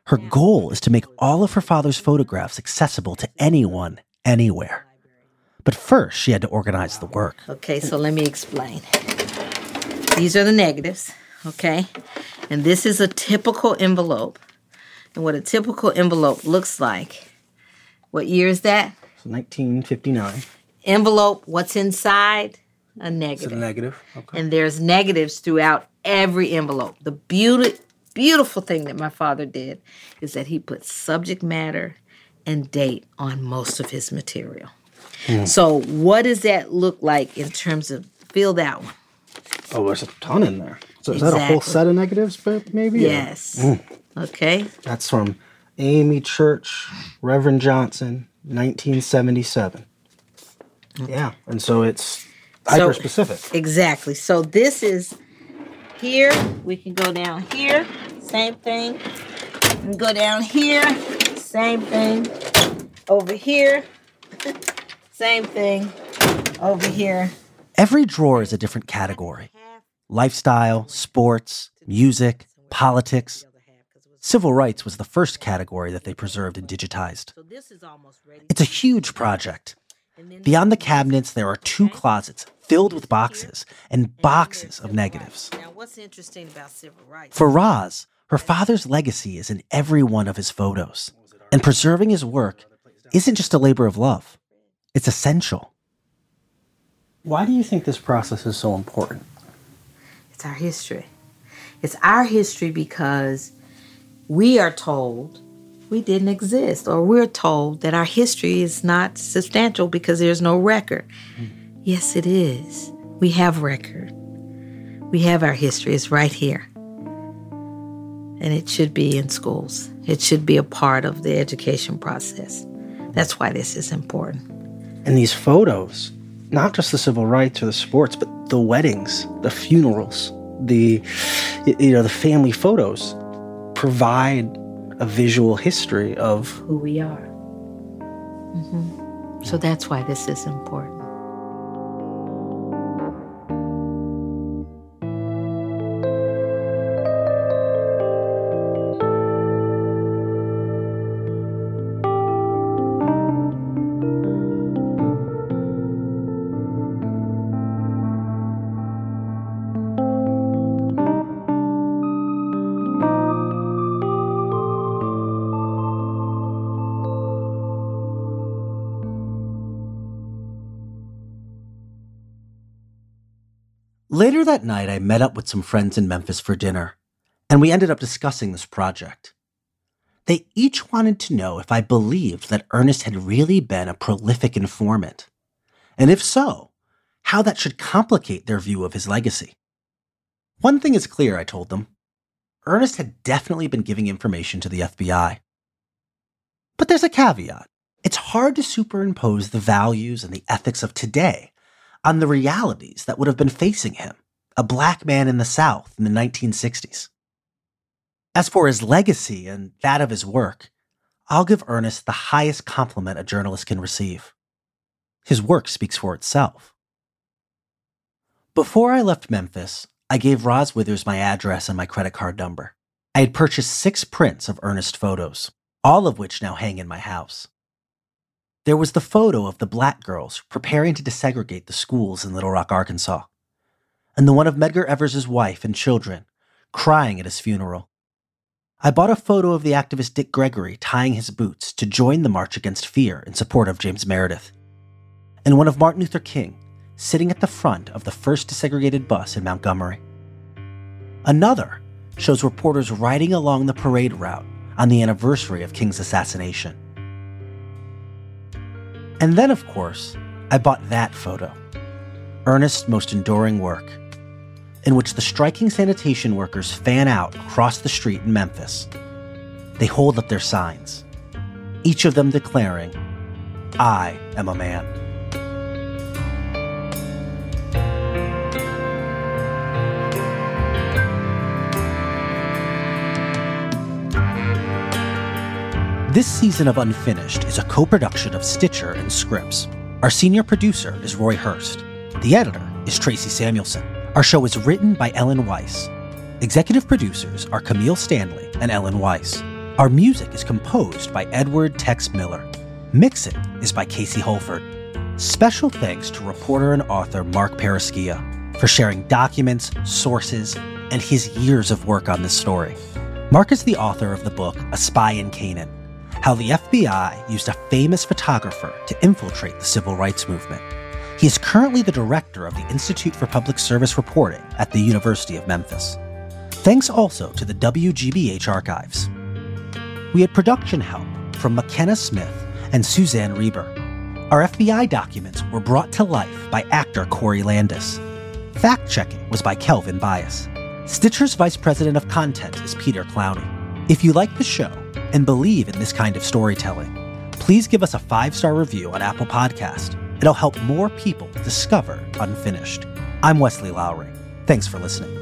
Her 0.05 0.19
goal 0.19 0.71
is 0.71 0.81
to 0.83 0.91
make 0.91 1.07
all 1.19 1.43
of 1.43 1.55
her 1.55 1.63
father's 1.63 1.99
photographs 1.99 2.59
accessible 2.59 3.15
to 3.17 3.29
anyone, 3.39 4.01
anywhere. 4.27 4.87
But 5.65 5.75
first, 5.75 6.19
she 6.19 6.33
had 6.33 6.43
to 6.43 6.49
organize 6.49 6.99
the 6.99 7.07
work. 7.07 7.37
Okay, 7.49 7.81
so 7.81 7.97
let 7.97 8.13
me 8.13 8.25
explain. 8.25 8.83
These 10.17 10.37
are 10.37 10.45
the 10.45 10.53
negatives, 10.53 11.11
okay? 11.47 11.87
And 12.51 12.65
this 12.65 12.85
is 12.85 13.01
a 13.01 13.09
typical 13.09 13.75
envelope. 13.81 14.39
And 15.15 15.25
what 15.25 15.35
a 15.35 15.41
typical 15.41 15.91
envelope 15.95 16.45
looks 16.45 16.81
like. 16.81 17.29
What 18.11 18.27
year 18.27 18.49
is 18.49 18.61
that? 18.61 18.93
It's 19.17 19.27
1959. 19.27 20.43
envelope, 20.85 21.45
what's 21.47 21.77
inside? 21.77 22.59
A 23.01 23.11
negative. 23.11 23.53
it 23.53 23.57
a 23.57 23.59
negative? 23.59 24.03
Okay. 24.17 24.39
And 24.39 24.53
there's 24.53 24.81
negatives 24.81 25.39
throughout 25.39 25.87
every 26.05 26.53
envelope. 26.53 26.97
The 27.03 27.13
beauty, 27.13 27.79
beautiful 28.15 28.61
thing 28.61 28.85
that 28.85 28.99
my 28.99 29.09
father 29.09 29.47
did 29.47 29.81
is 30.21 30.35
that 30.35 30.49
he 30.49 30.59
put 30.59 30.85
subject 30.85 31.43
matter 31.43 31.97
and 32.45 32.71
date 32.71 33.05
on 33.19 33.43
most 33.43 33.81
of 33.81 33.91
his 33.91 34.13
material. 34.13 34.69
Hmm. 35.27 35.47
So, 35.47 35.81
what 35.81 36.23
does 36.23 36.43
that 36.43 36.73
look 36.73 36.99
like 37.01 37.39
in 37.39 37.49
terms 37.49 37.91
of 37.91 38.07
fill 38.33 38.53
that 38.55 38.83
one? 38.83 38.93
Oh, 39.75 39.87
there's 39.87 40.03
a 40.03 40.07
ton 40.21 40.43
in 40.43 40.59
there. 40.59 40.79
So 41.01 41.13
is 41.13 41.21
that 41.23 41.35
a 41.35 41.39
whole 41.39 41.61
set 41.61 41.87
of 41.87 41.95
negatives, 41.95 42.37
but 42.37 42.73
maybe? 42.75 42.99
or- 43.05 43.09
Yes. 43.09 43.57
Mm. 43.59 43.81
Okay. 44.17 44.67
That's 44.83 45.09
from 45.09 45.37
Amy 45.79 46.21
Church, 46.21 46.87
Reverend 47.23 47.61
Johnson, 47.61 48.29
1977. 48.45 49.87
Yeah, 51.09 51.33
and 51.47 51.63
so 51.63 51.83
it's 51.83 52.27
hyper 52.67 52.93
specific. 52.93 53.55
Exactly. 53.55 54.15
So 54.15 54.43
this 54.43 54.83
is 54.83 55.17
here. 55.99 56.33
We 56.65 56.77
can 56.77 56.93
go 56.93 57.13
down 57.13 57.43
here. 57.53 57.87
Same 58.21 58.55
thing. 58.57 58.95
We 58.95 59.71
can 59.81 59.97
go 59.97 60.13
down 60.13 60.43
here. 60.43 60.85
Same 61.37 61.81
thing. 61.81 62.29
Over 63.09 63.33
here. 63.35 63.85
Same 65.13 65.45
thing. 65.45 65.91
Over 66.61 66.89
here. 66.89 67.31
Every 67.83 68.05
drawer 68.05 68.43
is 68.43 68.53
a 68.53 68.59
different 68.59 68.87
category 68.87 69.51
lifestyle, 70.09 70.87
sports, 70.87 71.73
music, 71.85 72.47
politics. 72.71 73.45
Civil 74.21 74.53
rights 74.55 74.85
was 74.85 74.99
the 74.99 75.05
first 75.17 75.41
category 75.41 75.91
that 75.91 76.05
they 76.05 76.15
preserved 76.15 76.57
and 76.57 76.69
digitized. 76.69 77.33
It's 78.49 78.61
a 78.61 78.77
huge 78.83 79.15
project. 79.15 79.75
Beyond 80.45 80.71
the 80.71 80.77
cabinets, 80.77 81.33
there 81.33 81.49
are 81.49 81.57
two 81.57 81.89
closets 81.89 82.47
filled 82.61 82.93
with 82.93 83.09
boxes 83.09 83.67
and 83.91 84.17
boxes 84.19 84.79
of 84.79 84.93
negatives. 84.93 85.51
Now, 85.53 85.73
what's 85.75 85.99
interesting 85.99 86.47
about 86.47 86.71
civil 86.71 87.03
rights? 87.09 87.37
For 87.37 87.51
Roz, 87.51 88.07
her 88.29 88.39
father's 88.39 88.87
legacy 88.87 89.39
is 89.39 89.51
in 89.51 89.61
every 89.73 90.05
one 90.05 90.29
of 90.29 90.37
his 90.37 90.51
photos. 90.51 91.11
And 91.51 91.65
preserving 91.65 92.11
his 92.11 92.25
work 92.25 92.65
isn't 93.13 93.35
just 93.35 93.53
a 93.53 93.59
labor 93.59 93.87
of 93.87 93.97
love, 93.97 94.39
it's 94.95 95.09
essential. 95.09 95.72
Why 97.25 97.47
do 97.47 97.53
you 97.53 97.63
think 97.63 97.85
this 97.85 97.99
process 97.99 98.47
is 98.47 98.57
so 98.57 98.75
important? 98.75 99.23
It's 100.33 100.45
our 100.45 100.55
history. 100.55 101.07
It's 101.81 101.95
our 102.03 102.25
history 102.25 102.73
because 102.73 103.53
we 104.27 104.59
are 104.59 104.73
told 104.73 105.41
we 105.89 106.01
didn't 106.01 106.29
exist, 106.29 106.89
or 106.89 107.05
we're 107.05 107.27
told 107.27 107.83
that 107.83 107.93
our 107.93 108.07
history 108.07 108.63
is 108.63 108.83
not 108.83 109.19
substantial 109.19 109.89
because 109.89 110.19
there's 110.19 110.41
no 110.41 110.57
record. 110.57 111.05
Hmm. 111.37 111.45
Yes, 111.85 112.17
it 112.17 112.27
is. 112.27 112.91
We 113.21 113.29
have 113.33 113.63
record. 113.63 114.11
We 115.13 115.21
have 115.21 115.43
our 115.43 115.53
history. 115.53 115.95
It's 115.95 116.11
right 116.11 116.33
here. 116.33 116.67
And 118.41 118.47
it 118.55 118.69
should 118.69 118.95
be 118.95 119.19
in 119.19 119.29
schools. 119.29 119.91
It 120.07 120.21
should 120.23 120.47
be 120.47 120.57
a 120.57 120.65
part 120.65 121.05
of 121.05 121.23
the 121.23 121.39
education 121.39 121.99
process. 121.99 122.67
That's 123.11 123.39
why 123.39 123.53
this 123.53 123.77
is 123.77 123.93
important. 123.93 124.49
And 125.05 125.17
these 125.19 125.35
photos, 125.35 126.11
not 126.53 126.75
just 126.75 126.93
the 126.93 126.99
civil 126.99 127.27
rights 127.27 127.63
or 127.63 127.67
the 127.67 127.73
sports, 127.73 128.15
but 128.15 128.29
the 128.51 128.61
weddings, 128.61 129.27
the 129.41 129.51
funerals, 129.51 130.33
the 130.61 131.03
you 131.67 131.93
know, 131.93 132.03
the 132.03 132.09
family 132.09 132.53
photos 132.53 133.17
provide 133.75 134.49
a 135.01 135.07
visual 135.07 135.57
history 135.57 136.17
of 136.19 136.49
who 136.69 136.77
we 136.77 137.01
are. 137.01 137.29
Mhm. 138.55 139.45
So 139.45 139.57
that's 139.57 139.89
why 139.91 140.03
this 140.05 140.29
is 140.29 140.47
important. 140.47 140.92
Later 174.13 174.45
that 174.45 174.63
night, 174.63 174.91
I 174.91 174.99
met 174.99 175.23
up 175.23 175.37
with 175.37 175.49
some 175.49 175.63
friends 175.63 175.97
in 175.97 176.07
Memphis 176.07 176.39
for 176.39 176.55
dinner, 176.55 176.99
and 177.49 177.63
we 177.63 177.73
ended 177.73 177.91
up 177.91 177.99
discussing 177.99 178.53
this 178.53 178.67
project. 178.67 179.33
They 180.27 180.45
each 180.55 180.93
wanted 180.93 181.19
to 181.21 181.35
know 181.35 181.59
if 181.59 181.73
I 181.73 181.81
believed 181.81 182.51
that 182.51 182.67
Ernest 182.75 183.05
had 183.05 183.17
really 183.17 183.59
been 183.59 183.89
a 183.89 183.95
prolific 183.95 184.55
informant, 184.55 185.31
and 185.97 186.11
if 186.11 186.23
so, 186.23 186.73
how 187.23 187.41
that 187.41 187.57
should 187.57 187.79
complicate 187.79 188.45
their 188.45 188.59
view 188.61 188.85
of 188.85 188.93
his 188.93 189.09
legacy. 189.09 189.55
One 190.61 190.79
thing 190.79 190.95
is 190.95 191.07
clear, 191.07 191.39
I 191.39 191.45
told 191.45 191.71
them 191.71 191.87
Ernest 192.67 192.97
had 192.97 193.23
definitely 193.23 193.67
been 193.67 193.81
giving 193.81 194.09
information 194.09 194.61
to 194.61 194.69
the 194.69 194.81
FBI. 194.81 195.39
But 196.77 196.89
there's 196.89 197.03
a 197.03 197.09
caveat 197.09 197.67
it's 198.05 198.17
hard 198.17 198.57
to 198.57 198.63
superimpose 198.63 199.51
the 199.51 199.59
values 199.59 200.23
and 200.23 200.35
the 200.35 200.45
ethics 200.51 200.83
of 200.83 200.93
today 200.93 201.52
on 202.05 202.19
the 202.19 202.27
realities 202.27 203.05
that 203.05 203.19
would 203.19 203.29
have 203.29 203.37
been 203.37 203.49
facing 203.49 203.95
him, 203.95 204.15
a 204.57 204.63
black 204.63 205.05
man 205.05 205.29
in 205.29 205.39
the 205.39 205.45
South 205.45 205.95
in 205.99 206.05
the 206.05 206.11
1960s. 206.11 207.09
As 208.35 208.49
for 208.49 208.67
his 208.67 208.83
legacy 208.83 209.47
and 209.47 209.73
that 209.83 210.01
of 210.01 210.11
his 210.11 210.25
work, 210.25 210.71
I'll 211.29 211.45
give 211.45 211.65
Ernest 211.67 212.07
the 212.07 212.13
highest 212.13 212.65
compliment 212.65 213.19
a 213.19 213.25
journalist 213.25 213.67
can 213.67 213.81
receive. 213.81 214.35
His 215.25 215.43
work 215.43 215.69
speaks 215.69 215.97
for 215.97 216.15
itself. 216.15 216.75
Before 218.55 218.93
I 218.93 219.01
left 219.01 219.31
Memphis, 219.31 219.87
I 220.11 220.19
gave 220.19 220.45
Roz 220.45 220.75
Withers 220.75 221.07
my 221.07 221.19
address 221.19 221.69
and 221.69 221.77
my 221.77 221.87
credit 221.87 222.13
card 222.13 222.37
number. 222.37 222.75
I 223.15 223.21
had 223.21 223.33
purchased 223.35 223.73
six 223.73 224.05
prints 224.05 224.49
of 224.49 224.61
Ernest 224.63 224.97
photos, 224.97 225.51
all 225.85 226.07
of 226.07 226.19
which 226.19 226.43
now 226.43 226.55
hang 226.55 226.79
in 226.79 226.89
my 226.89 226.99
house. 226.99 227.49
There 228.65 228.77
was 228.77 228.93
the 228.93 229.01
photo 229.01 229.47
of 229.47 229.59
the 229.59 229.67
black 229.67 230.05
girls 230.05 230.45
preparing 230.49 230.95
to 230.95 231.03
desegregate 231.03 231.67
the 231.67 231.73
schools 231.73 232.25
in 232.25 232.33
Little 232.33 232.53
Rock, 232.53 232.71
Arkansas, 232.71 233.25
and 234.17 234.29
the 234.29 234.33
one 234.33 234.47
of 234.47 234.55
Medgar 234.55 234.85
Evers' 234.85 235.27
wife 235.27 235.65
and 235.65 235.75
children 235.75 236.27
crying 236.73 237.19
at 237.19 237.25
his 237.25 237.41
funeral. 237.41 237.89
I 238.81 238.93
bought 238.93 239.11
a 239.11 239.17
photo 239.17 239.53
of 239.53 239.65
the 239.65 239.73
activist 239.73 240.15
Dick 240.15 240.31
Gregory 240.31 240.77
tying 240.77 241.15
his 241.15 241.31
boots 241.31 241.73
to 241.73 241.87
join 241.87 242.23
the 242.23 242.29
March 242.29 242.57
Against 242.57 242.87
Fear 242.87 243.25
in 243.27 243.35
support 243.35 243.67
of 243.69 243.81
James 243.81 244.07
Meredith, 244.07 244.53
and 245.45 245.59
one 245.59 245.67
of 245.67 245.79
Martin 245.79 246.01
Luther 246.01 246.21
King 246.21 246.57
sitting 246.95 247.33
at 247.33 247.41
the 247.41 247.49
front 247.49 247.91
of 247.91 248.05
the 248.05 248.13
first 248.13 248.49
desegregated 248.49 249.09
bus 249.09 249.37
in 249.37 249.43
Montgomery. 249.43 250.01
Another 251.25 251.81
shows 252.17 252.45
reporters 252.45 252.93
riding 252.93 253.33
along 253.33 253.67
the 253.67 253.75
parade 253.75 254.13
route 254.13 254.45
on 254.79 254.89
the 254.89 255.03
anniversary 255.03 255.65
of 255.65 255.73
King's 255.73 255.99
assassination. 255.99 256.77
And 259.23 259.35
then, 259.35 259.53
of 259.53 259.65
course, 259.69 260.17
I 260.51 260.59
bought 260.59 260.87
that 260.89 261.15
photo 261.15 261.53
Ernest's 262.45 262.89
most 262.89 263.13
enduring 263.13 263.61
work, 263.61 263.89
in 264.83 264.97
which 264.97 265.15
the 265.15 265.21
striking 265.21 265.71
sanitation 265.71 266.35
workers 266.35 266.73
fan 266.73 267.07
out 267.07 267.37
across 267.37 267.79
the 267.79 267.89
street 267.89 268.21
in 268.23 268.33
Memphis. 268.33 268.89
They 269.75 269.87
hold 269.87 270.19
up 270.19 270.29
their 270.29 270.41
signs, 270.41 271.05
each 271.85 272.05
of 272.05 272.15
them 272.15 272.31
declaring, 272.31 272.93
I 273.79 274.19
am 274.37 274.49
a 274.49 274.57
man. 274.57 275.02
This 286.13 286.27
season 286.27 286.69
of 286.69 286.77
Unfinished 286.77 287.45
is 287.45 287.57
a 287.57 287.65
co 287.65 287.87
production 287.87 288.35
of 288.35 288.45
Stitcher 288.45 288.93
and 288.93 289.11
Scripps. 289.11 289.67
Our 290.03 290.11
senior 290.11 290.43
producer 290.43 291.01
is 291.03 291.17
Roy 291.17 291.37
Hurst. 291.37 291.79
The 292.21 292.37
editor 292.37 292.61
is 292.87 292.99
Tracy 292.99 293.31
Samuelson. 293.31 293.83
Our 294.15 294.23
show 294.23 294.45
is 294.45 294.59
written 294.59 294.93
by 294.93 295.11
Ellen 295.15 295.47
Weiss. 295.47 295.89
Executive 296.43 296.87
producers 296.87 297.47
are 297.47 297.63
Camille 297.63 297.97
Stanley 297.97 298.51
and 298.61 298.71
Ellen 298.71 298.99
Weiss. 298.99 299.41
Our 299.79 299.89
music 299.89 300.35
is 300.35 300.45
composed 300.45 301.15
by 301.15 301.25
Edward 301.33 301.79
Tex 301.79 302.13
Miller. 302.13 302.47
Mixing 302.93 303.37
is 303.63 303.73
by 303.73 303.87
Casey 303.87 304.21
Holford. 304.21 304.63
Special 305.17 305.71
thanks 305.71 306.11
to 306.11 306.25
reporter 306.25 306.75
and 306.75 306.83
author 306.91 307.25
Marc 307.25 307.57
Perrusquia 307.57 308.59
for 308.59 308.67
sharing 308.67 309.05
documents, 309.05 309.71
sources, 309.87 310.57
and 310.91 311.01
his 311.01 311.35
years 311.39 311.71
of 311.71 311.87
work 311.87 312.11
on 312.11 312.21
this 312.21 312.37
story. 312.37 312.77
Marc 313.31 313.51
is 313.51 313.65
the 313.65 313.77
author 313.77 314.13
of 314.13 314.25
the 314.25 314.31
book 314.31 314.59
A 314.73 314.77
Spy 314.77 315.13
in 315.13 315.31
Canaan 315.31 315.71
how 316.23 316.35
the 316.35 316.51
FBI 316.51 317.29
used 317.29 317.49
a 317.49 317.53
famous 317.69 318.05
photographer 318.05 318.73
to 318.87 319.05
infiltrate 319.05 319.59
the 319.59 319.65
civil 319.65 319.97
rights 319.97 320.29
movement. 320.29 320.63
He 321.19 321.27
is 321.27 321.37
currently 321.37 321.83
the 321.83 321.91
director 321.91 322.47
of 322.47 322.55
the 322.55 322.67
Institute 322.71 323.15
for 323.15 323.27
Public 323.27 323.59
Service 323.59 323.97
Reporting 323.97 324.43
at 324.57 324.71
the 324.71 324.79
University 324.79 325.37
of 325.37 325.49
Memphis. 325.49 325.99
Thanks 326.51 326.89
also 326.89 327.33
to 327.33 327.45
the 327.45 327.55
WGBH 327.55 328.47
archives. 328.47 329.11
We 330.15 330.21
had 330.21 330.33
production 330.33 330.81
help 330.81 331.07
from 331.37 331.57
McKenna 331.57 331.97
Smith 331.97 332.47
and 332.73 332.87
Suzanne 332.87 333.35
Reber. 333.35 333.67
Our 334.31 334.47
FBI 334.47 334.89
documents 334.89 335.43
were 335.53 335.61
brought 335.61 335.91
to 335.93 336.05
life 336.05 336.51
by 336.53 336.63
actor 336.71 337.05
Corey 337.07 337.43
Landis. 337.43 337.99
Fact 338.55 338.89
checking 338.89 339.29
was 339.29 339.43
by 339.43 339.57
Kelvin 339.57 339.99
Bias. 339.99 340.49
Stitcher's 340.87 341.35
Vice 341.35 341.57
President 341.57 341.97
of 341.97 342.07
Content 342.07 342.63
is 342.63 342.77
Peter 342.77 343.03
Clowney. 343.03 343.47
If 343.91 344.05
you 344.05 344.13
like 344.13 344.37
the 344.39 344.45
show 344.45 344.73
and 345.13 345.27
believe 345.27 345.69
in 345.69 345.79
this 345.79 345.93
kind 345.93 346.17
of 346.17 346.25
storytelling, 346.25 347.31
please 347.33 347.69
give 347.69 347.83
us 347.83 347.95
a 347.95 347.99
five 347.99 348.35
star 348.35 348.55
review 348.55 348.91
on 348.93 349.03
Apple 349.03 349.27
Podcast. 349.27 349.97
It'll 350.19 350.35
help 350.35 350.61
more 350.63 350.89
people 350.91 351.29
discover 351.45 352.03
Unfinished. 352.21 352.87
I'm 353.23 353.39
Wesley 353.39 353.71
Lowery. 353.71 354.13
Thanks 354.47 354.67
for 354.67 354.79
listening. 354.79 355.22